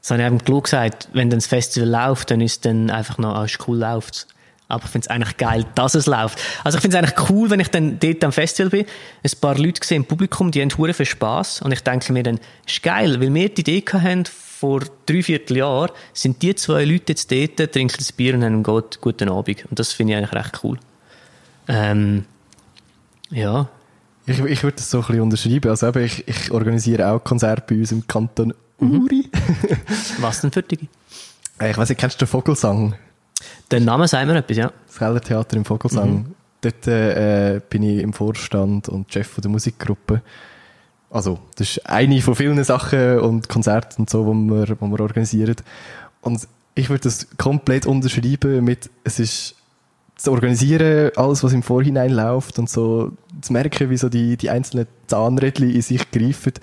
das 0.00 0.10
habe 0.10 0.22
ich 0.22 0.26
eben 0.26 0.44
Club 0.44 0.64
gesagt, 0.64 1.08
wenn 1.12 1.30
dann 1.30 1.38
das 1.38 1.46
Festival 1.46 1.88
läuft, 1.88 2.30
dann 2.30 2.40
ist 2.40 2.64
dann 2.64 2.90
einfach 2.90 3.18
noch, 3.18 3.34
ah, 3.34 3.46
cool, 3.66 3.78
läuft's. 3.78 4.26
Aber 4.68 4.84
ich 4.84 4.90
finde 4.90 5.06
es 5.06 5.10
eigentlich 5.10 5.36
geil, 5.38 5.64
dass 5.74 5.94
es 5.94 6.06
läuft. 6.06 6.38
Also 6.62 6.76
ich 6.76 6.82
finde 6.82 6.98
es 6.98 7.02
eigentlich 7.02 7.30
cool, 7.30 7.48
wenn 7.48 7.58
ich 7.58 7.68
dann 7.68 7.98
dort 7.98 8.22
am 8.22 8.32
Festival 8.32 8.70
bin, 8.70 8.86
ein 9.24 9.40
paar 9.40 9.56
Leute 9.56 9.84
sehe 9.84 9.96
im 9.96 10.04
Publikum, 10.04 10.50
die 10.50 10.60
haben 10.60 10.70
hure 10.76 10.92
viel 10.92 11.06
Spass 11.06 11.62
und 11.62 11.72
ich 11.72 11.82
denke 11.82 12.12
mir 12.12 12.22
dann, 12.22 12.38
ist 12.66 12.82
geil, 12.82 13.18
weil 13.20 13.32
wir 13.32 13.48
die 13.48 13.62
Idee 13.62 13.84
hatten, 13.90 14.24
vor 14.58 14.80
drei 15.06 15.22
Vierteljahren, 15.22 15.92
sind 16.12 16.42
die 16.42 16.54
zwei 16.54 16.84
Leute 16.84 17.12
jetzt 17.12 17.30
dort, 17.30 17.72
trinken 17.72 17.96
das 17.96 18.12
Bier 18.12 18.34
und 18.34 18.42
haben 18.42 18.54
einen 18.54 18.62
gut, 18.62 19.00
guten 19.00 19.28
Abend. 19.28 19.64
Und 19.70 19.78
das 19.78 19.92
finde 19.92 20.12
ich 20.12 20.18
eigentlich 20.18 20.32
recht 20.32 20.60
cool. 20.64 20.78
Ähm, 21.68 22.24
ja. 23.30 23.68
Ich, 24.26 24.40
ich 24.40 24.62
würde 24.62 24.76
das 24.76 24.90
so 24.90 24.98
ein 24.98 25.06
bisschen 25.06 25.20
unterschreiben. 25.20 25.70
Also 25.70 25.86
eben, 25.86 26.04
ich, 26.04 26.26
ich 26.26 26.50
organisiere 26.50 27.08
auch 27.08 27.22
Konzerte 27.22 27.62
bei 27.68 27.80
uns 27.80 27.92
im 27.92 28.06
Kanton 28.06 28.52
Uri. 28.80 29.30
Was 30.20 30.40
denn 30.40 30.52
für 30.52 30.62
Digi? 30.62 30.88
Äh, 31.60 31.70
ich 31.70 31.78
weiß 31.78 31.88
nicht, 31.88 31.98
kennst 31.98 32.20
du 32.20 32.24
den 32.24 32.30
Vogelsang? 32.30 32.94
Der 33.70 33.80
Name 33.80 34.08
sagt 34.08 34.26
mir 34.26 34.36
etwas, 34.36 34.56
ja. 34.56 34.72
Das 34.86 34.98
Kellertheater 34.98 35.56
im 35.56 35.64
Vogelsang. 35.64 36.34
Dort 36.60 36.88
äh, 36.88 37.60
bin 37.68 37.82
ich 37.82 38.02
im 38.02 38.12
Vorstand 38.12 38.88
und 38.88 39.12
Chef 39.12 39.28
von 39.28 39.42
der 39.42 39.50
Musikgruppe. 39.50 40.22
Also, 41.10 41.38
das 41.56 41.70
ist 41.70 41.86
eine 41.86 42.20
von 42.20 42.34
vielen 42.34 42.62
Sachen 42.64 43.20
und 43.20 43.48
Konzerten 43.48 44.02
und 44.02 44.10
so, 44.10 44.24
die 44.24 44.50
wir, 44.50 44.66
die 44.66 44.80
wir 44.80 45.00
organisieren. 45.00 45.56
Und 46.20 46.46
ich 46.74 46.90
würde 46.90 47.04
das 47.04 47.28
komplett 47.38 47.86
unterschreiben 47.86 48.64
mit, 48.64 48.90
es 49.04 49.18
ist 49.18 49.54
zu 50.16 50.32
organisieren, 50.32 51.12
alles, 51.16 51.44
was 51.44 51.52
im 51.52 51.62
Vorhinein 51.62 52.10
läuft 52.10 52.58
und 52.58 52.68
so 52.68 53.12
zu 53.40 53.52
merken, 53.52 53.88
wie 53.88 53.96
so 53.96 54.08
die, 54.08 54.36
die 54.36 54.50
einzelnen 54.50 54.86
Zahnrädchen 55.06 55.70
in 55.70 55.80
sich 55.80 56.10
greifen, 56.10 56.54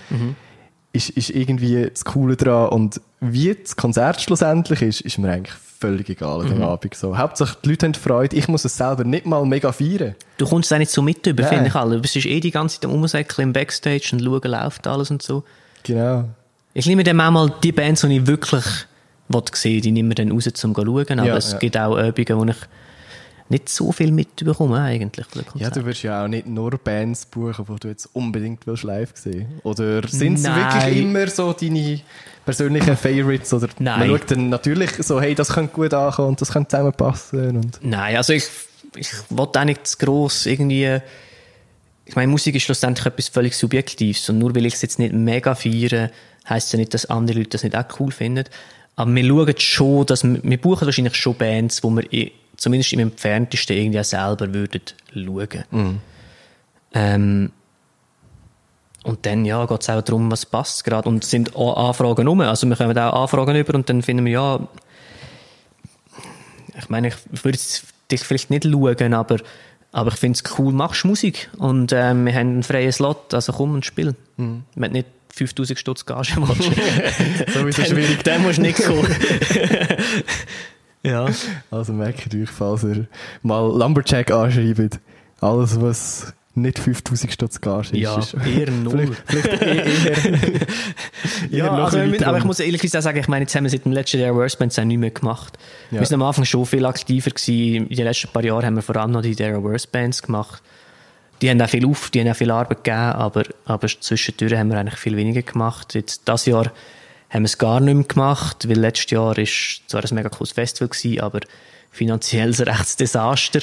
ist, 0.96 1.10
ist 1.12 1.30
irgendwie 1.30 1.88
das 1.90 2.06
Coole 2.06 2.36
dran. 2.36 2.70
Und 2.70 3.02
wie 3.20 3.54
das 3.54 3.76
Konzert 3.76 4.22
schlussendlich 4.22 4.82
ist, 4.82 5.02
ist 5.02 5.18
mir 5.18 5.32
eigentlich 5.32 5.56
völlig 5.80 6.10
egal 6.10 6.42
an 6.42 6.48
dem 6.48 6.64
Abend. 6.64 6.96
So. 6.96 7.18
Hauptsache, 7.18 7.58
die 7.64 7.70
Leute 7.70 7.88
haben 7.88 7.94
Freude. 7.94 8.36
Ich 8.36 8.48
muss 8.48 8.66
es 8.66 8.78
selber 8.78 9.04
nicht 9.04 9.26
mal 9.26 9.46
mega 9.46 9.72
feiern. 9.72 10.16
Du 10.38 10.48
kommst 10.48 10.74
auch 10.74 10.78
nicht 10.78 10.92
so 10.92 11.02
mit 11.02 11.26
über, 11.28 11.44
finde 11.44 11.68
ich 11.68 11.76
alle. 11.76 11.98
Du 11.98 12.02
bist 12.02 12.16
eh 12.16 12.40
die 12.40 12.52
ganze 12.52 12.80
Zeit 12.80 12.90
am 12.90 12.96
Umsäckeln 12.96 13.50
im 13.50 13.54
Backstage 13.54 14.10
und 14.14 14.24
schauen, 14.24 14.52
läuft 14.52 14.88
alles 14.88 15.12
und 15.12 15.22
so. 15.22 15.44
Genau. 15.84 16.26
Ich 16.74 16.86
nehme 16.88 17.04
dann 17.04 17.20
auch 17.22 17.32
mal 17.32 17.54
die 17.64 17.72
Bands, 17.72 18.02
die 18.02 18.18
ich 18.18 18.28
wirklich 18.28 18.66
will 19.28 19.44
sehen 19.54 19.82
die 19.82 19.92
nehme 19.92 20.10
ich 20.10 20.16
dann 20.16 20.32
raus, 20.32 20.48
um 20.48 20.54
zu 20.54 20.74
schauen. 20.74 21.20
Aber 21.20 21.28
Ja, 21.28 21.38
es 21.38 21.54
ja. 21.54 21.58
gibt 21.58 21.78
auch 21.78 21.98
Übungen, 21.98 22.40
wo 22.40 22.52
ich 22.52 22.58
nicht 23.50 23.70
so 23.70 23.92
viel 23.92 24.12
mitbekomme, 24.12 24.82
eigentlich. 24.82 25.28
Ja, 25.54 25.70
du 25.70 25.86
wirst 25.86 26.02
ja 26.04 26.24
auch 26.24 26.28
nicht 26.28 26.48
nur 26.48 26.72
Bands 26.80 27.26
buchen, 27.28 27.64
die 27.70 27.76
du 27.80 27.88
jetzt 27.90 28.10
unbedingt 28.14 28.66
willst 28.66 28.84
live 28.84 29.12
sehen 29.14 29.60
Oder 29.64 30.08
sind 30.08 30.36
es 30.40 30.44
wirklich 30.46 30.98
immer 30.98 31.28
so 31.28 31.54
deine 31.54 32.00
persönlichen 32.44 32.98
Favorites? 32.98 33.54
Oder 33.54 33.68
Nein. 33.78 34.00
man 34.00 34.10
schaut 34.10 34.32
dann 34.32 34.50
natürlich 34.50 34.92
so, 35.00 35.22
hey, 35.22 35.36
das 35.36 35.50
könnte 35.50 35.74
gut 35.74 35.94
ankommen 35.94 36.30
und 36.30 36.42
das 36.42 36.52
könnte 36.52 36.70
zusammenpassen. 36.70 37.58
Und 37.58 37.80
Nein, 37.84 38.16
also 38.18 38.34
ich, 38.34 38.46
ich 38.96 39.12
will 39.30 39.40
auch 39.54 39.64
nicht 39.66 39.86
zu 39.86 39.98
gross 39.98 40.46
irgendwie. 40.48 41.00
Ich 42.06 42.16
meine, 42.16 42.32
Musik 42.32 42.56
ist 42.56 42.64
schlussendlich 42.64 43.06
etwas 43.06 43.28
völlig 43.30 43.56
Subjektives. 43.56 44.28
Und 44.30 44.40
nur 44.40 44.56
weil 44.56 44.66
ich 44.66 44.76
es 44.76 44.82
jetzt 44.82 45.00
nicht 45.00 45.14
mega 45.14 45.54
feiere, 45.56 46.12
heisst 46.48 46.72
ja 46.74 46.78
nicht, 46.80 46.94
dass 46.94 47.06
andere 47.08 47.38
Leute 47.40 47.50
das 47.52 47.64
nicht 47.64 47.76
auch 47.76 47.86
cool 48.00 48.12
finden. 48.12 48.46
Aber 48.96 49.14
wir 49.14 49.24
schauen 49.28 49.54
schon, 49.58 50.06
dass 50.06 50.24
wir, 50.24 50.40
wir 50.44 50.58
buchen 50.62 50.86
wahrscheinlich 50.86 51.16
schon 51.16 51.36
Bands, 51.36 51.84
wo 51.84 51.90
wir 51.90 52.12
i- 52.14 52.32
zumindest 52.58 52.94
im 52.94 53.00
entferntesten 53.00 53.76
irgendwie 53.78 54.00
auch 54.00 54.04
selber 54.04 54.54
würden 54.54 54.82
schauen. 55.14 56.00
Ähm, 56.94 57.52
und 59.04 59.26
dann, 59.26 59.46
ja, 59.46 59.66
geht 59.66 59.82
es 59.82 59.90
auch 59.90 60.02
darum, 60.02 60.32
was 60.32 60.48
passt 60.48 60.84
gerade. 60.84 61.08
Und 61.08 61.24
es 61.24 61.30
sind 61.30 61.56
auch 61.56 61.90
Anfragen 61.90 62.28
rum. 62.28 62.42
Also 62.42 62.68
wir 62.68 62.76
kommen 62.76 62.98
auch 62.98 63.22
Anfragen 63.22 63.56
über 63.56 63.76
und 63.76 63.88
dann 63.88 64.02
finden 64.02 64.26
wir, 64.26 64.32
ja, 64.32 64.68
ich 66.78 66.90
meine, 66.90 67.10
ich 67.10 67.16
würde 67.44 67.60
dich 68.12 68.24
vielleicht 68.24 68.50
nicht 68.50 68.66
schauen, 68.66 69.14
aber, 69.14 69.38
aber 69.92 70.12
ich 70.12 70.18
finde 70.18 70.40
es 70.44 70.58
cool, 70.58 70.74
machst 70.74 71.06
Musik. 71.06 71.50
Und 71.58 71.94
ähm, 71.94 72.26
wir 72.26 72.34
haben 72.34 72.50
einen 72.50 72.64
freien 72.64 72.92
Slot, 72.92 73.34
also 73.34 73.54
komm 73.54 73.76
und 73.76 73.86
spiel. 73.86 74.16
Mhm. 74.38 74.64
Wenn 74.76 74.92
du 74.92 74.98
nicht 74.98 75.08
5000 75.36 75.78
Stutz 75.78 76.06
Gage 76.06 76.40
machst, 76.40 76.64
sowieso 77.54 77.84
schwierig. 77.84 78.24
dann 78.24 78.42
musst 78.42 78.58
du 78.58 78.64
nicht 78.64 78.82
kommen. 78.84 79.06
ja. 81.06 81.28
Also 81.72 81.94
merkt 81.94 82.34
euch, 82.34 82.50
falls 82.50 82.84
ihr 82.84 83.06
mal 83.44 83.66
Lumberjack 83.78 84.32
anschreibt, 84.32 85.00
alles, 85.42 85.80
was 85.82 86.34
nicht 86.58 86.80
5000 86.80 87.34
Stutz 87.34 87.60
Gage 87.60 87.90
ist, 87.90 87.96
Ja, 87.96 88.18
ist 88.18 88.34
eher 88.34 88.72
null. 88.72 89.16
vielleicht, 89.26 89.48
vielleicht 89.48 89.62
eher, 89.62 89.86
eher, 90.54 90.68
Ja, 91.50 91.72
also, 91.84 91.98
aber 92.00 92.38
ich 92.38 92.44
muss 92.46 92.60
ehrlich 92.62 92.82
gesagt 92.82 93.04
sagen, 93.04 93.20
ich 93.20 93.28
meine, 93.28 93.44
jetzt 93.44 93.54
haben 93.56 93.66
wir 93.66 93.70
seit 93.70 93.84
dem 93.84 93.92
letzten 93.92 94.20
Jahr 94.20 94.34
Worst 94.36 94.58
Bands 94.58 94.80
auch 94.80 94.86
nicht 94.86 94.98
mehr 94.98 95.12
gemacht. 95.12 95.58
Ja. 95.92 96.00
Wir 96.00 96.06
sind 96.06 96.16
am 96.16 96.24
Anfang 96.24 96.46
schon 96.46 96.66
viel 96.66 96.86
aktiver 96.86 97.30
gewesen. 97.32 97.88
In 97.88 97.96
den 97.96 98.06
letzten 98.06 98.30
paar 98.30 98.44
Jahren 98.44 98.66
haben 98.66 98.76
wir 98.76 98.82
vor 98.82 98.96
allem 98.96 99.12
noch 99.12 99.22
die 99.22 99.36
Dare 99.36 99.62
Worst 99.64 99.92
Bands 99.92 100.22
gemacht. 100.22 100.62
Die 101.42 101.50
haben 101.50 101.62
auch 101.62 101.70
viel 101.70 101.86
auf, 101.86 102.10
die 102.12 102.22
haben 102.22 102.30
auch 102.30 102.36
viel 102.36 102.52
Arbeit 102.52 102.86
gegeben, 102.86 102.98
aber, 103.02 103.44
aber 103.66 103.88
zwischendurch 103.88 104.54
haben 104.54 104.70
wir 104.70 104.78
eigentlich 104.80 105.00
viel 105.00 105.18
weniger 105.18 105.42
gemacht. 105.42 105.94
Jetzt, 105.94 106.22
das 106.26 106.46
Jahr 106.46 106.72
haben 107.30 107.44
wir 107.44 107.48
es 107.48 107.58
gar 107.58 107.80
nicht 107.80 107.96
mehr 107.96 108.04
gemacht, 108.06 108.68
weil 108.70 108.80
letztes 108.80 109.12
Jahr 109.12 109.38
ist 109.38 109.82
zwar 109.88 110.04
ein 110.04 110.16
mega 110.16 110.30
cooles 110.30 110.52
Festival 110.52 110.90
gewesen, 110.90 111.20
aber 111.22 111.40
finanzielles 111.92 112.60
Rechtsdesaster. 112.66 113.62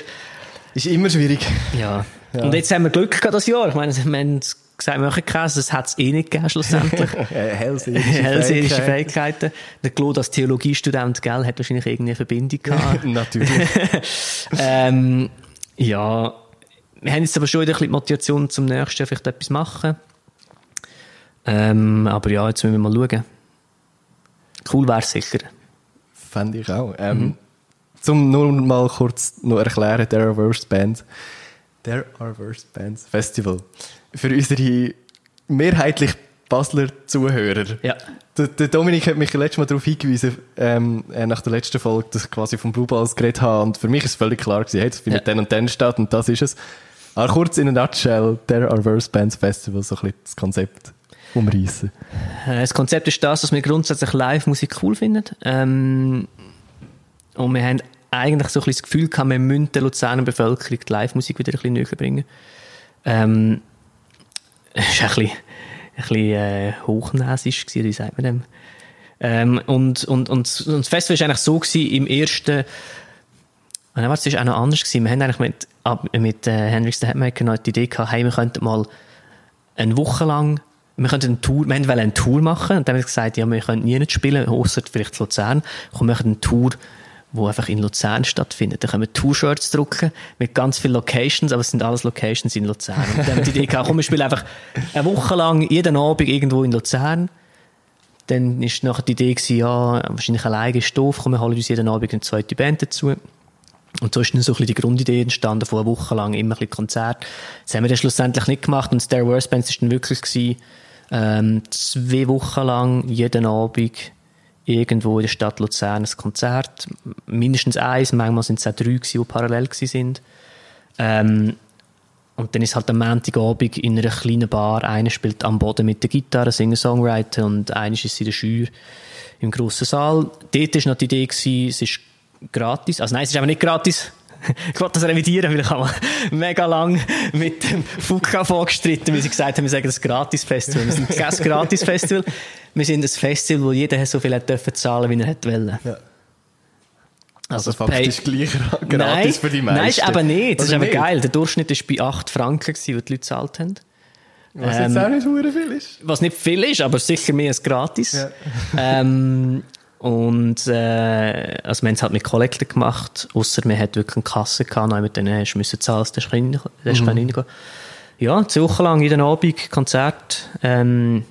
Ist 0.75 0.87
immer 0.87 1.11
schwierig. 1.11 1.41
Ja. 1.79 2.05
Und 2.33 2.55
jetzt 2.55 2.73
haben 2.73 2.85
wir 2.85 2.91
Glück 2.91 3.11
gehabt 3.11 3.35
das 3.35 3.47
Jahr. 3.47 3.69
Ich 3.69 3.75
meine, 3.75 3.95
wir 3.95 4.19
haben 4.19 4.41
gesagt, 4.77 4.99
wir 4.99 5.07
machen 5.07 5.25
Käse, 5.25 5.57
das 5.57 5.73
hat 5.73 5.87
es 5.87 5.99
eh 5.99 6.13
nicht 6.13 6.31
gegeben, 6.31 6.49
schlussendlich. 6.49 7.11
Äh, 7.31 7.55
Hellseherische 7.55 8.09
Hellseherische 8.23 8.83
Fähigkeit. 8.83 9.37
Fähigkeiten. 9.37 9.53
Der 9.83 9.91
Claude 9.91 10.21
als 10.21 10.31
Theologiestudent, 10.31 11.23
gell, 11.23 11.47
hat 11.47 11.59
wahrscheinlich 11.59 11.87
irgendwie 11.87 12.11
eine 12.11 12.17
Verbindung 12.17 12.61
gehabt. 12.63 13.05
Natürlich. 13.05 13.69
ähm, 14.59 15.31
ja, 15.77 16.35
wir 17.01 17.13
haben 17.13 17.23
jetzt 17.23 17.37
aber 17.37 17.47
schon 17.47 17.61
wieder 17.61 17.73
ein 17.73 17.79
bisschen 17.79 17.91
Motivation 17.91 18.51
zum 18.51 18.67
nächsten 18.67 19.07
vielleicht 19.07 19.27
etwas 19.27 19.51
machen. 19.51 19.97
Ähm, 21.45 22.07
aber 22.07 22.31
ja, 22.31 22.49
jetzt 22.49 22.63
müssen 22.65 22.75
wir 22.75 22.91
mal 22.91 22.93
schauen. 22.93 23.25
Cool 24.71 24.87
wäre 24.89 25.03
sicher. 25.03 25.39
Fände 26.13 26.59
ich 26.59 26.71
auch. 26.71 26.95
Ähm, 26.99 27.37
Zum 28.01 28.31
nur 28.31 28.51
mal 28.53 28.89
kurz 28.89 29.35
noch 29.43 29.59
erklären, 29.59 30.07
der 30.11 30.21
Are 30.21 30.37
Worst 30.37 30.69
Bands. 30.69 31.05
There 31.85 32.05
Are 32.19 32.37
Worst 32.39 32.73
Bands 32.73 33.07
Festival. 33.09 33.59
Für 34.15 34.29
unsere 34.29 34.95
mehrheitlich 35.49 36.15
Basler 36.49 36.89
Zuhörer. 37.07 37.65
Ja. 37.83 37.97
Der, 38.37 38.49
der 38.49 38.69
Dominik 38.69 39.07
hat 39.07 39.17
mich 39.17 39.33
letztes 39.33 39.59
Mal 39.59 39.67
darauf 39.67 39.85
hingewiesen, 39.85 40.39
ähm, 40.57 41.05
äh, 41.13 41.27
nach 41.27 41.41
der 41.41 41.53
letzten 41.53 41.79
Folge, 41.79 42.09
dass 42.13 42.25
ich 42.25 42.31
quasi 42.31 42.59
vom 42.59 42.73
Blue 42.73 42.87
Balls 42.87 43.17
geredet 43.17 43.41
habe. 43.43 43.63
Und 43.63 43.79
für 43.79 43.89
mich 43.89 44.05
ist 44.05 44.11
es 44.13 44.17
völlig 44.17 44.41
klar 44.41 44.61
gewesen, 44.61 44.81
hey, 44.81 44.91
das 44.91 45.01
findet 45.01 45.23
Ja. 45.23 45.33
dann 45.35 45.39
und 45.39 45.51
dann 45.53 45.69
statt 45.69 45.99
und 45.99 46.13
das 46.13 46.29
ist 46.29 46.43
es. 46.43 46.57
Aber 47.15 47.33
kurz 47.33 47.59
in 47.59 47.69
a 47.69 47.73
nutshell, 47.73 48.39
There 48.47 48.71
Are 48.71 48.85
Worst 48.85 49.13
Bands 49.13 49.37
Festival, 49.37 49.83
so 49.83 49.97
ein 49.97 50.01
bisschen 50.03 50.19
das 50.25 50.37
Konzept 50.37 50.93
umreißen. 51.35 51.91
Äh, 52.47 52.61
Das 52.61 52.75
Konzept 52.75 53.09
ist 53.09 53.23
das, 53.23 53.43
dass 53.43 53.53
wir 53.53 53.63
grundsätzlich 53.63 54.13
Live-Musik 54.13 54.83
cool 54.83 54.95
finden. 54.95 55.25
Ähm, 55.43 56.29
und 57.35 57.55
wir 57.55 57.65
haben 57.65 57.81
eigentlich 58.11 58.49
so 58.49 58.61
ein 58.61 58.65
bisschen 58.65 58.83
das 58.83 58.83
Gefühl 58.83 59.09
gehabt, 59.09 59.31
wir 59.31 59.39
müssen 59.39 59.73
der 59.73 59.83
Luzerner 59.83 60.23
Bevölkerung 60.23 60.79
die 60.87 60.93
Live-Musik 60.93 61.39
wieder 61.39 61.53
ein 61.53 61.53
bisschen 61.53 61.73
näher 61.73 61.87
bringen. 61.97 62.25
Ähm, 63.05 63.63
es 64.75 65.01
war 65.01 65.09
ein 65.11 65.15
bisschen, 65.15 65.31
ein 65.97 66.03
bisschen 66.03 66.33
äh, 66.33 66.73
hochnäsig, 66.87 67.67
gewesen, 67.67 67.85
wie 67.85 67.93
sagt 67.93 68.19
man 68.19 68.25
dem? 68.25 68.43
Ähm, 69.21 69.61
und, 69.67 70.05
und, 70.05 70.29
und, 70.31 70.65
und 70.67 70.79
das 70.79 70.89
Festival 70.89 71.21
war 71.21 71.25
eigentlich 71.27 71.39
so 71.39 71.59
gewesen, 71.59 71.91
im 71.91 72.07
ersten 72.07 72.65
warte, 73.95 74.29
es 74.29 74.35
war 74.35 74.41
auch 74.41 74.47
noch 74.47 74.57
anders. 74.57 74.81
Gewesen. 74.81 75.05
Wir 75.05 75.11
haben 75.11 75.23
eigentlich 75.23 75.39
mit, 75.39 75.69
mit 76.21 76.47
äh, 76.47 76.69
Hendrix 76.71 77.01
the 77.01 77.07
Headmaker 77.07 77.45
noch 77.45 77.59
die 77.59 77.71
Idee 77.71 77.87
gehabt, 77.87 78.13
hey, 78.13 78.25
wir 78.25 78.33
könnten 78.33 78.65
mal 78.65 78.87
eine 79.77 79.97
Woche 79.97 80.25
lang, 80.25 80.61
wir 80.97 81.09
könnten 81.09 81.27
eine 81.27 81.41
Tour, 81.41 81.67
wir 81.67 81.89
wollten 81.89 81.91
eine 82.01 82.15
Tour 82.15 82.43
machen 82.43 82.79
und 82.79 82.89
dann 82.89 82.95
haben 82.95 83.01
wir 83.01 83.05
gesagt, 83.05 83.37
ja, 83.37 83.47
wir 83.47 83.61
können 83.61 83.85
nie 83.85 83.99
nicht 83.99 84.13
spielen, 84.13 84.49
außer 84.49 84.83
vielleicht 84.91 85.19
Luzern. 85.19 85.63
Wir 85.97 86.07
machen 86.07 86.27
eine 86.27 86.41
Tour, 86.41 86.71
die 87.33 87.41
einfach 87.41 87.69
in 87.69 87.79
Luzern 87.79 88.25
stattfindet. 88.25 88.85
Da 88.85 88.89
können 88.89 89.03
wir 89.03 89.13
Tour-Shirts 89.13 89.71
drucken 89.71 90.13
mit 90.39 90.55
ganz 90.55 90.79
vielen 90.79 90.95
Locations, 90.95 91.53
aber 91.53 91.61
es 91.61 91.71
sind 91.71 91.83
alles 91.83 92.05
Locations 92.05 92.55
in 92.55 92.65
Luzern. 92.67 93.05
Und 93.17 93.27
dann 93.27 93.37
haben 93.37 93.37
wir 93.39 93.45
die 93.45 93.51
Idee 93.51 93.67
gehabt, 93.67 93.89
komm, 93.89 93.97
wir 93.97 94.03
spielen 94.03 94.23
einfach 94.23 94.45
eine 94.93 95.05
Woche 95.05 95.35
lang 95.35 95.63
jeden 95.63 95.97
Abend 95.97 96.29
irgendwo 96.29 96.63
in 96.63 96.73
Luzern. 96.73 97.31
Dann 98.27 98.63
ist 98.63 98.85
nachher 98.85 99.03
die 99.03 99.13
Idee 99.13 99.35
gewesen, 99.35 99.57
ja, 99.57 100.03
wahrscheinlich 100.09 100.45
alleine 100.45 100.79
ist 100.79 100.97
doof, 100.97 101.21
komm, 101.23 101.33
wir 101.33 101.41
holen 101.41 101.57
uns 101.57 101.69
jeden 101.69 101.89
Abend 101.89 102.13
eine 102.13 102.21
zweite 102.21 102.55
Band 102.55 102.83
dazu. 102.83 103.15
Und 104.01 104.15
so 104.15 104.21
ist 104.21 104.35
dann 104.35 104.43
so 104.43 104.53
ein 104.53 104.55
bisschen 104.55 104.67
die 104.67 104.75
Grundidee 104.75 105.23
entstanden, 105.23 105.67
von 105.67 105.81
einer 105.81 105.87
Woche 105.87 106.15
lang 106.15 106.35
immer 106.35 106.55
ein 106.55 106.59
bisschen 106.59 106.71
Konzert. 106.71 107.25
Das 107.65 107.75
haben 107.75 107.85
wir 107.85 107.89
dann 107.89 107.99
schlussendlich 107.99 108.47
nicht 108.47 108.63
gemacht 108.63 108.93
und 108.93 109.01
Stair 109.01 109.27
Worst 109.27 109.51
Bands 109.51 109.71
ist 109.71 109.83
dann 109.83 109.91
wirklich 109.91 110.21
gewesen, 110.21 110.57
ähm, 111.13 111.63
zwei 111.71 112.27
Wochen 112.27 112.63
lang, 112.63 113.09
jeden 113.09 113.45
Abend, 113.47 114.13
irgendwo 114.65 115.19
in 115.19 115.25
der 115.25 115.29
Stadt 115.29 115.61
Luzern 115.61 116.05
ein 116.05 116.17
Konzert. 116.17 116.89
Mindestens 117.27 117.77
eins, 117.77 118.13
manchmal 118.13 118.43
sind 118.43 118.59
es 118.59 118.67
auch 118.67 118.73
drei 118.73 118.99
die 118.99 119.19
parallel 119.19 119.69
sind. 119.73 120.23
Ähm, 120.99 121.57
und 122.37 122.55
dann 122.55 122.63
ist 122.63 122.75
halt 122.75 122.89
am 122.89 122.99
Montagabend 122.99 123.77
in 123.77 123.99
einer 123.99 124.09
kleinen 124.09 124.49
Bar, 124.49 124.85
einer 124.85 125.11
spielt 125.11 125.45
am 125.45 125.59
Boden 125.59 125.85
mit 125.85 126.03
der 126.03 126.09
Gitarre, 126.09 126.51
Singer-Songwriter 126.51 127.45
und 127.45 127.77
einer 127.77 127.95
ist 127.95 128.21
in 128.21 128.25
der 128.25 128.33
Schür 128.33 128.69
im 129.41 129.51
grossen 129.51 129.85
Saal. 129.85 130.31
Dort 130.51 130.75
war 130.75 130.93
noch 130.93 130.99
die 130.99 131.05
Idee, 131.05 131.27
gewesen, 131.27 131.69
es 131.69 131.83
ist 131.83 132.01
gratis. 132.51 133.01
Also 133.03 133.15
nein, 133.15 133.25
es 133.25 133.31
ist 133.31 133.37
aber 133.37 133.47
nicht 133.47 133.61
gratis. 133.61 134.13
Ich 134.75 134.81
wollte 134.81 135.01
das 135.01 135.09
revidieren, 135.09 135.53
weil 135.53 135.61
ich 135.61 135.71
habe 135.71 135.91
mega 136.31 136.67
lang 136.67 137.01
mit 137.33 137.71
dem 137.71 137.85
FUKA 137.85 138.43
gestritten, 138.65 139.15
weil 139.15 139.23
sie 139.23 139.29
gesagt 139.29 139.57
haben, 139.59 139.65
wir 139.65 139.71
sagen 139.71 139.87
das 139.87 140.01
Gratis-Festival. 140.01 140.87
Wir 140.87 140.93
sind 140.93 141.09
kein 141.09 141.31
Gratis-Festival. 141.31 142.25
Wir 142.75 142.85
sind 142.85 143.05
ein 143.05 143.09
Festival, 143.09 143.65
wo 143.65 143.73
jeder 143.73 144.05
so 144.07 144.19
viel 144.21 144.35
hat 144.35 144.49
dürfen 144.49 144.75
zahlen, 144.75 145.11
wie 145.11 145.21
er 145.21 145.27
hätte 145.27 145.51
wollen. 145.51 145.79
Ja. 145.85 145.97
Also, 147.49 147.71
Also 147.71 147.73
faktisch 147.73 148.23
gleich 148.25 148.51
gratis 148.89 148.89
nein, 148.91 149.33
für 149.33 149.51
die 149.51 149.63
meisten. 149.63 149.81
Nein, 149.81 149.89
ist 149.89 150.03
aber 150.03 150.23
nicht. 150.23 150.61
Das 150.61 150.67
ist 150.67 150.73
Oder 150.73 150.83
aber 150.83 150.93
geil. 150.93 151.21
Der 151.21 151.31
Durchschnitt 151.31 151.71
war 151.71 151.77
bei 151.89 152.03
8 152.03 152.31
Franken, 152.31 152.75
die 152.75 152.81
die 152.87 152.93
Leute 152.93 153.15
gezahlt 153.15 153.59
haben. 153.59 153.75
Was 154.55 154.77
Ähm, 154.77 154.83
jetzt 154.83 154.99
auch 154.99 155.09
nicht 155.09 155.53
viel 155.55 155.73
ist. 155.73 155.99
Was 156.03 156.21
nicht 156.21 156.37
viel 156.37 156.65
ist, 156.65 156.81
aber 156.81 156.99
sicher 156.99 157.33
mehr 157.33 157.49
als 157.49 157.63
gratis. 157.63 158.13
Ja. 158.13 158.31
Ähm, 158.77 159.63
und 160.03 160.67
äh, 160.67 161.59
also 161.63 161.83
wir 161.83 161.89
haben 161.89 161.95
es 161.95 162.03
halt 162.03 162.13
mit 162.13 162.25
Kollekten 162.25 162.67
gemacht, 162.67 163.29
außer 163.35 163.63
wir 163.65 163.79
hatten 163.79 163.95
wirklich 163.95 164.17
eine 164.17 164.25
Kasse 164.25 164.65
gehabt, 164.65 164.93
mit 165.01 165.17
denen 165.17 165.39
hast 165.39 165.55
du 165.55 165.59
müssen 165.59 165.79
zahlen, 165.79 166.05
rein, 166.33 166.61
dass 166.83 166.99
du 166.99 167.05
reingehen 167.05 167.45
Ja, 168.19 168.47
zwei 168.49 168.63
Wochen 168.63 168.83
lang 168.83 169.01
jeden 169.01 169.21
Abend 169.21 169.71
Konzert, 169.71 170.49
ähm, 170.65 171.25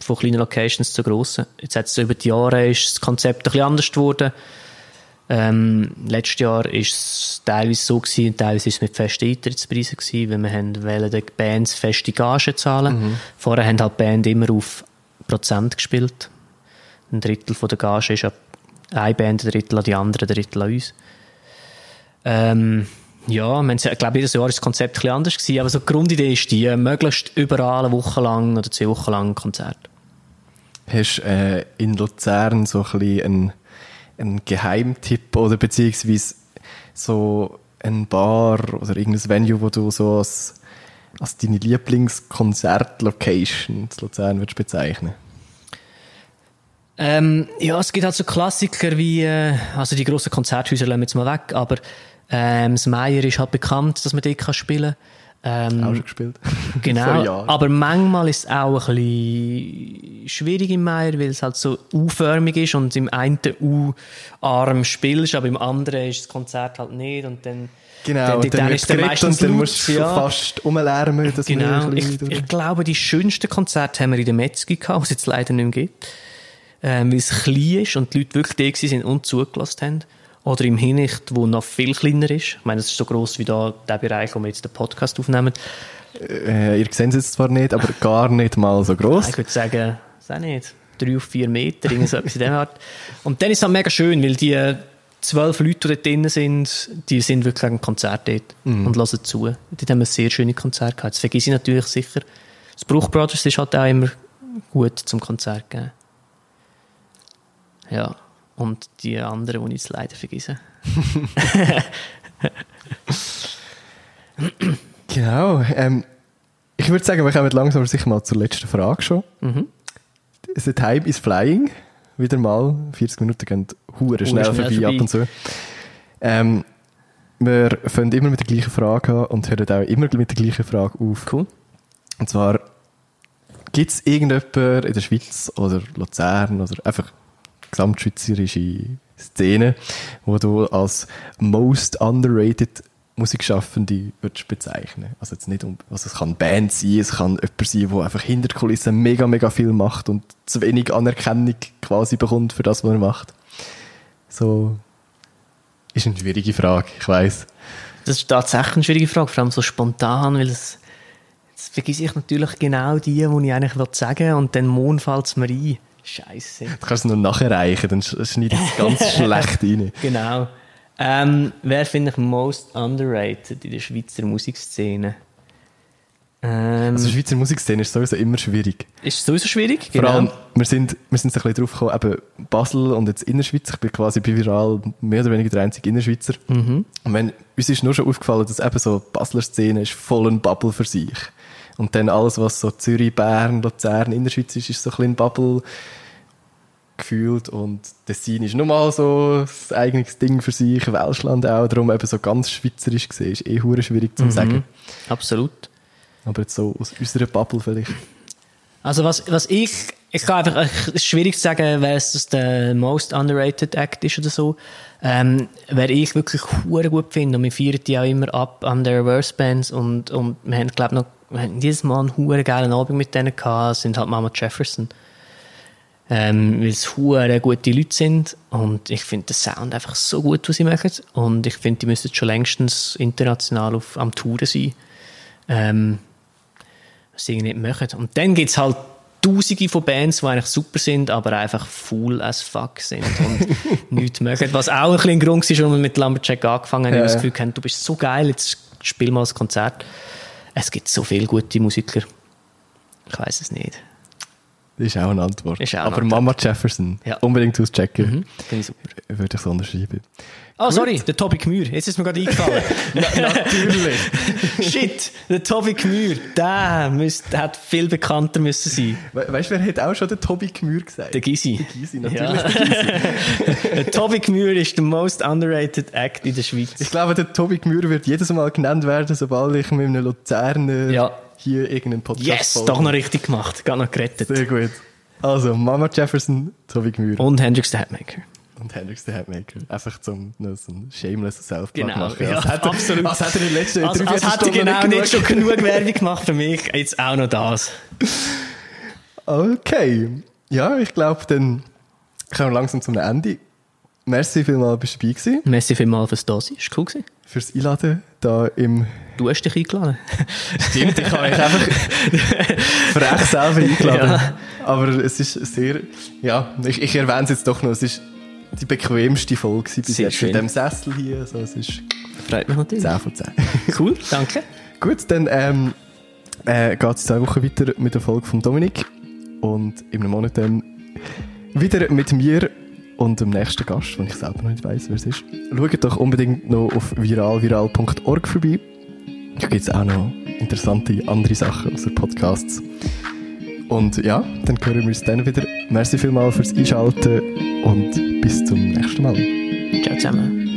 von 0.00 0.16
kleinen 0.16 0.40
Locations 0.40 0.92
zu 0.92 1.04
grossen. 1.04 1.46
Jetzt 1.60 1.76
hat 1.76 1.86
es 1.86 1.98
über 1.98 2.14
die 2.14 2.30
Jahre 2.30 2.68
ist 2.68 2.94
das 2.94 3.00
Konzept 3.00 3.42
ein 3.42 3.42
bisschen 3.44 3.62
anders 3.62 3.92
geworden. 3.92 4.32
Ähm, 5.28 5.92
letztes 6.08 6.40
Jahr 6.40 6.64
war 6.64 6.74
es 6.74 7.42
teilweise 7.44 7.84
so 7.84 8.00
gewesen, 8.00 8.26
und 8.30 8.38
teilweise 8.38 8.70
ist 8.70 8.74
es 8.74 8.80
mit 8.80 8.96
festen 8.96 9.28
Eintrittspreisen 9.28 9.96
gewesen, 9.98 10.30
weil 10.30 10.38
wir 10.38 10.50
haben 10.50 10.82
wollen 10.82 11.10
den 11.12 11.22
Bands 11.36 11.74
feste 11.74 12.10
Gage 12.10 12.56
zahlen. 12.56 13.16
Vorher 13.38 13.64
haben 13.64 13.80
halt 13.80 13.92
die 13.92 14.02
Band 14.02 14.26
immer 14.26 14.50
auf 14.50 14.82
Prozent 15.28 15.76
gespielt. 15.76 16.28
Ein 17.12 17.20
Drittel 17.20 17.54
von 17.54 17.68
der 17.68 17.78
Gage 17.78 18.14
ist 18.14 18.24
ab 18.24 18.34
eine 18.92 19.14
Band, 19.14 19.44
ein 19.44 19.50
Drittel 19.50 19.78
an 19.78 19.84
die 19.84 19.94
andere, 19.94 20.26
ein 20.26 20.28
Drittel 20.28 20.62
an 20.62 20.72
uns. 20.72 20.94
Ähm, 22.24 22.86
ja, 23.26 23.62
ich 23.62 23.98
glaube, 23.98 24.18
jedes 24.18 24.32
Jahr 24.32 24.48
ist 24.48 24.58
das 24.58 24.62
Konzept 24.62 25.04
ein 25.04 25.10
anders 25.10 25.36
gewesen, 25.36 25.60
aber 25.60 25.68
so 25.68 25.78
die 25.78 25.86
Grundidee 25.86 26.32
ist 26.32 26.50
die, 26.50 26.64
äh, 26.66 26.76
möglichst 26.76 27.36
überall 27.36 27.84
eine 27.84 27.92
Woche 27.92 28.20
lang 28.20 28.56
oder 28.56 28.68
zwei 28.70 28.88
Wochen 28.88 29.10
lang 29.10 29.30
ein 29.30 29.34
Konzert. 29.34 29.76
Hast 30.86 31.18
du 31.18 31.22
äh, 31.22 31.66
in 31.78 31.94
Luzern 31.94 32.66
so 32.66 32.86
ein 32.92 33.22
einen, 33.22 33.52
einen 34.18 34.44
Geheimtipp 34.44 35.36
oder 35.36 35.56
beziehungsweise 35.56 36.34
so 36.94 37.58
ein 37.82 38.06
Bar 38.06 38.60
oder 38.74 38.96
irgendein 38.96 39.28
Venue, 39.28 39.60
wo 39.60 39.70
du 39.70 39.90
so 39.90 40.18
als, 40.18 40.54
als 41.20 41.36
deine 41.36 41.58
Lieblingskonzertlocation 41.58 43.76
in 43.76 43.88
Luzern 44.00 44.38
würdest 44.38 44.56
bezeichnen? 44.56 45.14
Ähm, 47.02 47.48
ja, 47.58 47.80
es 47.80 47.92
gibt 47.92 48.04
halt 48.04 48.14
so 48.14 48.24
Klassiker 48.24 48.96
wie, 48.98 49.22
äh, 49.22 49.54
also 49.74 49.96
die 49.96 50.04
grossen 50.04 50.30
Konzerthäuser 50.30 50.86
lassen 50.86 51.00
wir 51.00 51.04
jetzt 51.04 51.14
mal 51.14 51.24
weg, 51.24 51.54
aber 51.54 51.76
ähm, 52.30 52.72
das 52.72 52.86
Meier 52.86 53.24
ist 53.24 53.38
halt 53.38 53.50
bekannt, 53.52 54.04
dass 54.04 54.12
man 54.12 54.20
dort 54.20 54.36
kann 54.36 54.52
spielen 54.52 54.94
kann. 55.42 55.70
Auch 55.70 55.72
Ähm, 55.72 55.82
schon 55.82 56.02
gespielt? 56.02 56.36
Genau, 56.82 57.44
aber 57.46 57.70
manchmal 57.70 58.28
ist 58.28 58.44
es 58.44 58.50
auch 58.50 58.88
ein 58.88 58.96
bisschen 58.96 60.28
schwierig 60.28 60.68
im 60.68 60.84
Meier, 60.84 61.14
weil 61.14 61.28
es 61.28 61.42
halt 61.42 61.56
so 61.56 61.78
U-förmig 61.94 62.58
ist 62.58 62.74
und 62.74 62.94
im 62.94 63.08
einen 63.08 63.38
U-Arm 63.62 64.84
spielst, 64.84 65.34
aber 65.34 65.48
im 65.48 65.56
anderen 65.56 66.06
ist 66.06 66.20
das 66.20 66.28
Konzert 66.28 66.78
halt 66.78 66.92
nicht 66.92 67.24
und 67.24 67.44
dann 67.46 67.70
Genau, 68.04 68.26
dann, 68.26 68.36
und 68.36 68.54
dann, 68.54 68.72
ist 68.72 68.88
dann 68.88 68.96
geredet 68.96 69.10
meistens 69.10 69.42
und 69.42 69.42
dann 69.42 69.56
musst 69.56 69.88
du 69.88 69.92
ja. 69.92 70.14
fast 70.14 70.64
umlärmen, 70.64 71.32
dass 71.34 71.44
Genau, 71.46 71.90
ich, 71.92 72.20
ich 72.22 72.46
glaube, 72.46 72.82
die 72.82 72.94
schönsten 72.94 73.48
Konzerte 73.48 74.02
haben 74.02 74.12
wir 74.12 74.18
in 74.18 74.24
der 74.24 74.34
Metzgi 74.34 74.76
gehabt, 74.76 75.02
was 75.02 75.08
es 75.08 75.10
jetzt 75.10 75.26
leider 75.26 75.52
nicht 75.52 75.76
mehr 75.76 75.86
gibt. 75.86 76.06
Ähm, 76.82 77.10
weil 77.10 77.18
es 77.18 77.28
klein 77.28 77.82
ist 77.82 77.96
und 77.96 78.14
die 78.14 78.18
Leute 78.18 78.34
wirklich 78.36 78.72
da 78.72 78.88
sind 78.88 79.04
und 79.04 79.26
zugelassen 79.26 79.80
haben. 79.82 80.04
Oder 80.44 80.64
im 80.64 80.78
Hinricht, 80.78 81.34
wo 81.34 81.46
noch 81.46 81.62
viel 81.62 81.94
kleiner 81.94 82.30
ist. 82.30 82.56
Ich 82.58 82.64
meine, 82.64 82.80
es 82.80 82.86
ist 82.86 82.96
so 82.96 83.04
gross 83.04 83.38
wie 83.38 83.44
da 83.44 83.74
der 83.86 83.98
Bereich, 83.98 84.34
wo 84.34 84.40
wir 84.40 84.48
jetzt 84.48 84.64
den 84.64 84.72
Podcast 84.72 85.18
aufnehmen. 85.20 85.52
äh, 86.18 86.80
ihr 86.80 86.86
seht 86.90 87.10
es 87.10 87.14
jetzt 87.14 87.32
zwar 87.32 87.48
nicht, 87.48 87.74
aber 87.74 87.88
gar 88.00 88.28
nicht 88.30 88.56
mal 88.56 88.82
so 88.84 88.96
gross. 88.96 89.28
Ich 89.28 89.36
würde 89.36 89.50
sagen, 89.50 89.98
das 90.18 90.36
auch 90.36 90.40
nicht. 90.40 90.74
Drei 90.96 91.16
auf 91.16 91.24
vier 91.24 91.48
Meter, 91.48 91.90
irgend 91.90 92.08
so 92.08 92.16
etwas 92.16 92.36
in 92.36 92.40
der 92.40 92.52
Art. 92.52 92.78
Und 93.24 93.42
dann 93.42 93.50
ist 93.50 93.58
es 93.58 93.62
halt 93.62 93.72
mega 93.72 93.90
schön, 93.90 94.22
weil 94.22 94.34
die 94.36 94.74
zwölf 95.20 95.60
Leute, 95.60 95.88
die 95.88 95.88
dort 95.88 96.06
drin 96.06 96.28
sind, 96.28 96.90
die 97.10 97.20
sind 97.20 97.44
wirklich 97.44 97.64
einem 97.64 97.80
Konzert 97.80 98.26
dort 98.26 98.54
und 98.64 98.96
hören 98.96 99.24
zu. 99.24 99.44
Dort 99.44 99.90
haben 99.90 99.98
wir 99.98 100.06
sehr 100.06 100.30
schöne 100.30 100.54
Konzerte 100.54 100.96
gehabt. 100.96 101.14
Das 101.14 101.20
vergesse 101.20 101.50
ich 101.50 101.52
natürlich 101.52 101.86
sicher. 101.86 102.20
Das 102.72 102.84
Bruch 102.86 103.10
Brothers 103.10 103.44
ist 103.44 103.58
halt 103.58 103.76
auch 103.76 103.84
immer 103.84 104.08
gut 104.70 104.98
zum 104.98 105.20
Konzert 105.20 105.68
geben. 105.68 105.92
Ja. 107.90 108.16
Und 108.56 108.90
die 109.02 109.18
anderen, 109.18 109.64
die 109.66 109.74
ich 109.76 109.82
jetzt 109.82 109.90
leider 109.90 110.14
vergesse. 110.16 110.58
Genau. 115.12 115.62
Ähm, 115.74 116.04
ich 116.76 116.88
würde 116.88 117.04
sagen, 117.04 117.24
wir 117.24 117.32
kommen 117.32 117.50
langsam 117.50 117.86
sicher 117.86 118.08
mal 118.08 118.22
zur 118.22 118.38
letzten 118.38 118.66
Frage 118.66 119.02
schon. 119.02 119.24
Mhm. 119.40 119.66
The 120.56 120.72
Time 120.72 121.06
is 121.06 121.18
Flying. 121.18 121.70
wieder 122.16 122.38
mal. 122.38 122.74
40 122.92 123.20
Minuten 123.20 123.44
gehen 123.44 123.66
hure 123.98 124.24
schnell, 124.24 124.44
schnell 124.44 124.54
vorbei, 124.54 124.70
vorbei. 124.70 124.86
ab 124.88 125.00
und 125.00 125.08
zu. 125.08 125.28
Ähm, 126.20 126.64
wir 127.38 127.78
fangen 127.86 128.12
immer 128.12 128.30
mit 128.30 128.40
der 128.40 128.46
gleichen 128.46 128.70
Frage 128.70 129.12
an 129.12 129.24
und 129.26 129.50
hören 129.50 129.68
auch 129.68 129.88
immer 129.88 130.08
mit 130.14 130.30
der 130.30 130.36
gleichen 130.36 130.64
Frage 130.64 130.98
auf. 130.98 131.32
Cool. 131.32 131.46
Und 132.18 132.28
zwar, 132.28 132.60
gibt 133.72 133.90
es 133.90 134.06
irgendjemanden 134.06 134.84
in 134.84 134.92
der 134.92 135.00
Schweiz 135.00 135.52
oder 135.56 135.82
Luzern 135.96 136.60
oder 136.60 136.74
einfach 136.84 137.12
gesamtschweizerische 137.70 138.98
Szene, 139.18 139.74
wo 140.24 140.38
du 140.38 140.66
als 140.66 141.06
most 141.38 142.00
underrated 142.00 142.82
Musikschaffende 143.16 144.12
würdest 144.20 144.48
bezeichnen? 144.48 145.14
Also 145.20 145.34
jetzt 145.34 145.46
nicht 145.46 145.62
um, 145.62 145.76
also 145.90 146.06
es 146.06 146.14
kann 146.14 146.36
Band 146.36 146.72
sein, 146.72 146.98
es 146.98 147.12
kann 147.12 147.38
jemand 147.40 147.66
sein, 147.66 147.88
der 147.88 148.04
einfach 148.04 148.22
hinter 148.22 148.48
der 148.48 148.58
Kulisse 148.58 148.92
mega, 148.92 149.26
mega 149.26 149.50
viel 149.50 149.72
macht 149.72 150.08
und 150.08 150.24
zu 150.46 150.60
wenig 150.60 150.92
Anerkennung 150.92 151.56
quasi 151.82 152.16
bekommt 152.16 152.52
für 152.52 152.62
das, 152.62 152.82
was 152.82 152.90
er 152.90 152.98
macht. 152.98 153.34
So, 154.28 154.78
ist 155.92 156.06
eine 156.06 156.16
schwierige 156.16 156.52
Frage, 156.52 156.88
ich 156.98 157.06
weiß. 157.06 157.46
Das 158.04 158.16
ist 158.16 158.28
tatsächlich 158.28 158.76
eine 158.76 158.84
schwierige 158.84 159.08
Frage, 159.08 159.28
vor 159.28 159.42
allem 159.42 159.50
so 159.50 159.60
spontan, 159.60 160.34
weil 160.34 160.48
es, 160.48 160.78
jetzt 161.50 161.74
vergesse 161.74 162.04
ich 162.04 162.14
natürlich 162.14 162.58
genau 162.58 162.98
die, 162.98 163.16
die 163.16 163.46
ich 163.46 163.52
eigentlich 163.52 163.74
sagen 163.92 164.26
will, 164.26 164.34
und 164.34 164.54
dann 164.56 164.66
morgen 164.66 164.98
fällt 165.00 165.26
es 165.26 165.36
mir 165.36 165.48
ein. 165.48 165.78
Scheiße. 166.02 166.64
Du 166.64 166.70
kannst 166.86 167.04
es 167.04 167.04
nur 167.04 167.16
nachreichen, 167.16 167.88
dann 167.88 168.00
sch- 168.00 168.24
schneidet 168.32 168.58
es 168.58 168.76
ganz 168.76 169.10
schlecht 169.14 169.62
rein. 169.62 169.92
Genau. 170.02 170.48
Ähm, 170.98 171.52
wer 171.62 171.86
finde 171.86 172.10
ich 172.10 172.16
most 172.18 172.74
underrated 172.74 173.64
in 173.64 173.70
der 173.70 173.80
Schweizer 173.80 174.24
Musikszene? 174.26 175.14
Ähm, 176.42 176.94
Also, 176.94 177.08
Schweizer 177.10 177.36
Musikszene 177.36 177.82
ist 177.82 177.92
sowieso 177.92 178.16
immer 178.16 178.38
schwierig. 178.38 178.86
ist 179.02 179.24
sowieso 179.24 179.46
schwierig. 179.46 179.90
Vor 179.92 180.04
allem, 180.04 180.30
wir 180.54 180.64
sind, 180.64 180.96
wir 181.10 181.18
sind 181.18 181.32
so 181.32 181.40
ein 181.40 181.42
bisschen 181.52 181.64
drauf 181.66 181.72
gekommen, 181.72 181.94
eben 181.94 182.46
Basel 182.48 182.92
und 182.92 183.08
jetzt 183.08 183.22
Innerschweiz. 183.24 183.68
Ich 183.70 183.76
bin 183.76 183.92
quasi 183.92 184.20
bei 184.20 184.34
Viral 184.36 184.80
mehr 185.02 185.20
oder 185.20 185.32
weniger 185.32 185.50
der 185.50 185.62
einzige 185.62 185.88
Innerschweizer. 185.90 186.34
Und 186.48 186.86
wenn, 187.04 187.32
uns 187.56 187.68
ist 187.68 187.82
nur 187.82 187.92
schon 187.92 188.06
aufgefallen, 188.08 188.46
dass 188.46 188.58
eben 188.58 188.78
so 188.78 189.02
Basler 189.12 189.42
Szene 189.42 189.82
ist 189.82 189.92
voll 189.92 190.28
ein 190.30 190.40
Bubble 190.40 190.72
für 190.72 190.84
sich. 190.84 191.12
Und 191.80 191.94
dann 191.94 192.10
alles, 192.10 192.36
was 192.36 192.60
so 192.60 192.70
Zürich, 192.70 193.14
Bern, 193.14 193.62
Luzern, 193.62 194.12
Innerschweiz 194.12 194.54
ist, 194.54 194.68
ist 194.68 194.82
so 194.82 194.90
ein 194.90 194.96
bisschen 194.96 195.14
Bubble 195.14 195.62
gefühlt. 196.98 197.48
Und 197.48 197.80
Tessin 198.04 198.42
ist 198.42 198.54
nochmal 198.54 198.92
so 198.92 199.46
ein 199.70 199.76
eigenes 199.76 200.18
Ding 200.18 200.42
für 200.42 200.52
sich, 200.52 200.92
Welschland 200.92 201.46
auch. 201.46 201.68
Darum 201.68 201.90
eben 201.90 202.06
so 202.06 202.18
ganz 202.18 202.50
schweizerisch 202.50 203.08
gesehen, 203.08 203.32
ist 203.32 203.46
eh 203.46 203.62
hure 203.62 203.82
schwierig 203.82 204.14
zu 204.18 204.30
sagen. 204.30 204.62
Absolut. 205.08 205.70
Aber 206.26 206.42
jetzt 206.42 206.54
so 206.54 206.76
aus 206.78 206.92
unserer 207.00 207.24
Bubble 207.24 207.60
vielleicht. 207.60 207.92
Also 208.82 209.02
was, 209.02 209.24
was 209.32 209.46
ich, 209.46 209.72
ich 210.10 210.20
kann 210.20 210.44
einfach, 210.44 210.68
es 210.88 210.88
ist 210.88 211.06
schwierig 211.06 211.36
zu 211.36 211.40
sagen, 211.40 211.80
wer 211.80 211.96
es 211.96 212.12
das 212.12 212.26
der 212.26 212.74
most 212.74 213.14
underrated 213.14 213.74
Act 213.74 214.04
ist 214.04 214.18
oder 214.18 214.28
so. 214.28 214.56
Ähm, 215.00 215.48
wer 215.70 215.88
ich 215.88 216.14
wirklich 216.14 216.42
hure 216.68 216.90
gut 216.90 217.14
finde 217.14 217.38
und 217.38 217.44
wir 217.44 217.52
feiern 217.52 217.80
die 217.86 217.98
auch 217.98 218.04
immer 218.04 218.34
ab 218.34 218.66
an 218.66 218.84
der 218.84 219.00
Reverse 219.00 219.32
Bands 219.34 219.70
und, 219.70 220.10
und 220.10 220.36
wir 220.44 220.58
haben, 220.58 220.68
glaube 220.68 220.94
noch, 220.94 221.06
wir 221.30 221.40
haben 221.40 221.60
jedes 221.60 221.84
Mal 221.84 222.00
einen 222.00 222.16
hure 222.16 222.44
geilen 222.44 222.72
Abend 222.72 222.98
mit 222.98 223.14
denen 223.14 223.34
gehabt, 223.34 223.76
sind 223.76 223.96
halt 223.96 224.08
Mama 224.08 224.30
Jefferson. 224.34 224.88
Ähm, 226.12 226.60
weil 226.60 226.68
es 226.68 226.96
hure 226.96 227.38
gute 227.38 227.70
Leute 227.70 227.94
sind 227.94 228.36
und 228.50 228.90
ich 228.90 229.04
finde 229.04 229.26
den 229.26 229.34
Sound 229.34 229.72
einfach 229.72 229.94
so 229.94 230.22
gut, 230.22 230.48
was 230.48 230.56
sie 230.56 230.64
machen 230.64 230.90
und 231.12 231.46
ich 231.46 231.56
finde, 231.56 231.78
die 231.78 231.86
müssten 231.86 232.12
schon 232.12 232.26
längstens 232.26 232.96
international 232.96 233.76
auf, 233.76 233.96
am 233.96 234.12
Touren 234.12 234.44
sein. 234.44 234.74
Ähm, 235.48 235.98
was 237.12 237.26
sie 237.26 237.40
nicht 237.40 237.56
machen. 237.56 237.88
Und 237.96 238.16
dann 238.16 238.34
gibt 238.34 238.50
es 238.50 238.58
halt 238.58 238.76
Tausende 239.22 239.68
von 239.68 239.82
Bands, 239.82 240.20
die 240.20 240.26
eigentlich 240.26 240.46
super 240.46 240.78
sind, 240.78 241.10
aber 241.10 241.36
einfach 241.36 241.66
full 241.66 242.22
as 242.22 242.40
fuck 242.40 242.80
sind 242.80 243.04
und 243.20 243.46
nichts 243.90 244.20
machen. 244.20 244.48
Was 244.52 244.70
auch 244.70 244.92
ein 244.92 244.96
bisschen 244.96 245.10
ein 245.10 245.20
Grund 245.20 245.50
war, 245.50 245.58
warum 245.58 245.72
wir 245.72 245.78
mit 245.78 245.98
Lumberjack 245.98 246.42
angefangen 246.44 246.86
haben, 246.86 246.94
Ja, 246.94 247.00
weil 247.00 247.08
wir 247.08 247.12
das. 247.12 247.22
Gefühl 247.22 247.32
hatten, 247.38 247.54
du 247.54 247.60
bist 247.60 247.84
so 247.84 247.96
geil, 247.96 248.28
jetzt 248.28 248.56
spiel 248.82 249.10
mal 249.10 249.24
ein 249.24 249.34
Konzert. 249.34 249.84
Es 250.54 250.70
gibt 250.70 250.88
so 250.88 251.02
viele 251.04 251.26
gute 251.26 251.60
Musiker. 251.60 252.02
Ich 253.08 253.18
weiß 253.18 253.40
es 253.40 253.50
nicht. 253.52 253.82
Das 254.78 254.86
ist 254.86 254.96
auch 254.96 255.10
eine 255.10 255.22
Antwort. 255.22 255.60
Auch 255.60 255.72
eine 255.74 255.82
Aber 255.82 255.96
Antwort. 255.96 256.10
Mama 256.10 256.34
Jefferson, 256.38 256.98
Ja. 257.04 257.16
unbedingt 257.18 257.60
auschecken. 257.60 258.06
Mhm. 258.06 258.24
Finde 258.48 258.60
ich 258.60 258.66
super. 258.66 258.80
Würde 259.08 259.36
ich 259.36 259.40
so 259.42 259.50
unterschreiben. 259.50 260.00
Oh, 260.62 260.70
sorry, 260.70 260.98
der 261.06 261.16
Tobi 261.16 261.38
Gmür. 261.38 261.64
Jetzt 261.64 261.88
ist 261.88 261.96
mir 261.96 262.04
gerade 262.04 262.20
eingefallen. 262.20 262.62
Natürlich. 262.94 263.98
Shit, 264.70 265.10
der 265.30 265.42
Tobi 265.42 265.72
Gmür, 265.72 266.16
der, 266.36 266.90
müsste, 266.90 267.30
der 267.30 267.40
hat 267.44 267.56
viel 267.56 267.88
bekannter 267.88 268.40
müssen 268.40 268.68
sein. 268.70 268.98
We 269.14 269.24
weißt 269.32 269.50
du, 269.50 269.54
wer 269.58 269.64
hat 269.66 269.80
auch 269.80 269.94
schon 269.94 270.08
den 270.08 270.20
Tobi 270.20 270.48
Gmür 270.48 270.82
gesagt? 270.82 271.14
Der 271.14 271.20
Gysi. 271.22 271.56
Der 271.56 271.66
Gysi, 271.80 271.98
natürlich. 272.00 272.20
Ja. 272.20 272.42
der 272.42 273.54
Gysi. 273.54 273.74
Der 273.74 273.90
Tobi 273.90 274.18
Gmür 274.20 274.52
ist 274.52 274.76
der 274.76 274.84
most 274.84 275.22
underrated 275.24 275.94
Act 275.94 276.26
in 276.26 276.34
der 276.34 276.42
Schweiz. 276.42 276.74
Ich 276.78 276.90
glaube, 276.90 277.14
der 277.14 277.32
Tobi 277.32 277.56
Gmür 277.56 277.88
wird 277.88 278.06
jedes 278.06 278.30
Mal 278.30 278.50
genannt 278.50 278.86
werden, 278.86 279.16
sobald 279.16 279.56
ich 279.56 279.70
mit 279.70 279.86
einem 279.86 280.04
Luzerner 280.04 280.90
Ja. 280.90 281.10
hier 281.38 281.70
irgendeinen 281.70 282.02
Podcast 282.02 282.26
Yes, 282.28 282.52
folge. 282.52 282.66
doch 282.66 282.80
noch 282.82 282.92
richtig 282.92 283.22
gemacht. 283.22 283.64
Gar 283.64 283.76
noch 283.76 283.90
gerettet. 283.90 284.28
Sehr 284.28 284.44
gut. 284.44 284.70
Also, 285.22 285.54
Mama 285.54 285.88
Jefferson, 285.92 286.52
Tobi 286.68 286.92
Gmür 286.92 287.18
Und 287.18 287.40
Hendrix 287.40 287.70
the 287.70 287.78
Hatmaker. 287.78 288.22
Und 288.70 288.74
Hendrix 288.76 289.04
the 289.04 289.12
Hatmaker. 289.12 289.60
Einfach 289.68 290.00
zum 290.00 290.32
noch 290.38 290.56
so 290.56 290.72
ein 290.72 290.90
shameless 290.92 291.46
self 291.46 291.72
Genau, 291.72 291.96
machen. 291.96 292.16
ja, 292.22 292.36
als 292.36 292.44
hätte 292.44 292.64
er, 292.64 292.70
absolut. 292.70 293.06
Als 293.06 293.20
hätte 293.20 293.38
er 293.38 293.42
in 293.42 293.48
den 293.48 293.54
letzten 293.54 293.84
Also, 293.84 294.04
drei 294.04 294.12
als 294.12 294.22
hätte 294.24 294.48
ich 294.50 294.54
Stunden 294.56 294.58
genau 294.66 294.86
nicht 294.86 295.10
schon 295.10 295.22
genug- 295.24 295.62
Werbung 295.62 295.92
gemacht 295.92 296.24
für 296.24 296.32
mich, 296.34 296.70
jetzt 296.74 296.98
auch 296.98 297.16
noch 297.16 297.26
das. 297.28 297.70
Okay. 299.26 300.22
Ja, 300.50 300.78
ich 300.78 300.94
glaube, 300.94 301.20
dann 301.28 301.62
kommen 302.36 302.50
wir 302.50 302.54
langsam 302.54 302.80
zum 302.82 302.96
Ende. 302.98 303.38
Merci 304.06 304.42
vielmals, 304.44 304.80
bist 304.80 304.94
du 304.94 304.98
dabei 305.06 305.12
gewesen. 305.12 305.42
Merci 305.44 305.74
vielmals 305.76 306.08
fürs 306.08 306.24
da 306.26 306.40
sein. 306.40 306.56
Ist 306.56 306.76
cool 306.76 306.84
gewesen. 306.84 307.04
Fürs 307.26 307.54
Einladen 307.54 308.02
da 308.20 308.46
im 308.56 308.86
Du 309.16 309.28
hast 309.28 309.42
dich 309.42 309.54
eingeladen. 309.54 309.98
Stimmt, 310.70 310.98
ich 310.98 311.10
habe 311.12 311.28
mich 311.28 311.38
einfach 311.38 311.68
frech 312.94 313.20
selber 313.26 313.60
eingeladen. 313.60 314.10
Ja. 314.10 314.34
Aber 314.64 314.88
es 314.88 315.20
ist 315.20 315.34
sehr, 315.34 315.80
ja, 316.22 316.54
ich, 316.64 316.80
ich 316.80 316.96
erwähne 316.96 317.24
es 317.24 317.30
jetzt 317.30 317.46
doch 317.46 317.62
noch, 317.62 317.70
es 317.70 317.82
ist 317.82 318.00
die 318.58 318.66
bequemste 318.66 319.36
Folge 319.36 319.70
bis 319.76 319.96
Sehr 319.96 320.06
jetzt 320.06 320.16
schön. 320.16 320.28
in 320.30 320.34
diesem 320.34 320.48
Sessel 320.48 320.94
hier. 320.94 321.18
Also 321.20 321.38
es 321.38 321.54
ist 321.54 321.82
Freut 322.28 322.48
mich 322.48 322.56
natürlich. 322.56 322.84
10 322.84 322.98
von 322.98 323.14
10. 323.14 323.26
Cool, 323.78 323.94
danke. 324.10 324.42
Gut, 324.78 325.10
dann 325.10 325.28
ähm, 325.30 325.74
äh, 326.46 326.76
geht 326.76 326.96
es 326.96 327.04
zwei 327.04 327.20
Wochen 327.20 327.42
weiter 327.42 327.72
mit 327.78 327.94
der 327.94 328.00
Folge 328.00 328.26
von 328.26 328.40
Dominik. 328.40 328.84
Und 329.40 329.84
in 329.90 330.00
einem 330.00 330.10
Monat 330.10 330.36
dann 330.36 330.62
wieder 331.54 331.90
mit 331.90 332.12
mir 332.12 332.50
und 332.98 333.20
dem 333.20 333.30
nächsten 333.30 333.64
Gast, 333.64 333.96
den 333.98 334.06
ich 334.06 334.14
selber 334.14 334.42
noch 334.42 334.50
nicht 334.50 334.62
weiss, 334.62 334.88
wer 334.88 334.96
es 334.96 335.06
ist. 335.06 335.24
Schaut 335.56 335.84
doch 335.84 335.96
unbedingt 335.96 336.50
noch 336.50 336.70
auf 336.74 336.94
viralviral.org 336.96 338.28
vorbei. 338.28 338.60
Da 339.38 339.48
gibt 339.48 339.62
es 339.62 339.70
auch 339.70 339.84
noch 339.84 340.12
interessante 340.38 341.02
andere 341.06 341.34
Sachen 341.34 341.74
außer 341.74 341.90
Podcasts. 341.90 342.62
Und 343.70 344.04
ja, 344.04 344.24
dann 344.44 344.58
hören 344.64 344.80
wir 344.80 344.88
uns 344.88 345.02
dann 345.02 345.24
wieder. 345.24 345.44
Merci 345.70 345.96
vielmals 345.96 346.34
fürs 346.34 346.54
Einschalten 346.54 347.20
und 347.64 348.20
bis 348.20 348.44
zum 348.44 348.58
nächsten 348.58 349.02
Mal. 349.02 349.14
Ciao 349.84 349.94
zusammen. 349.94 350.49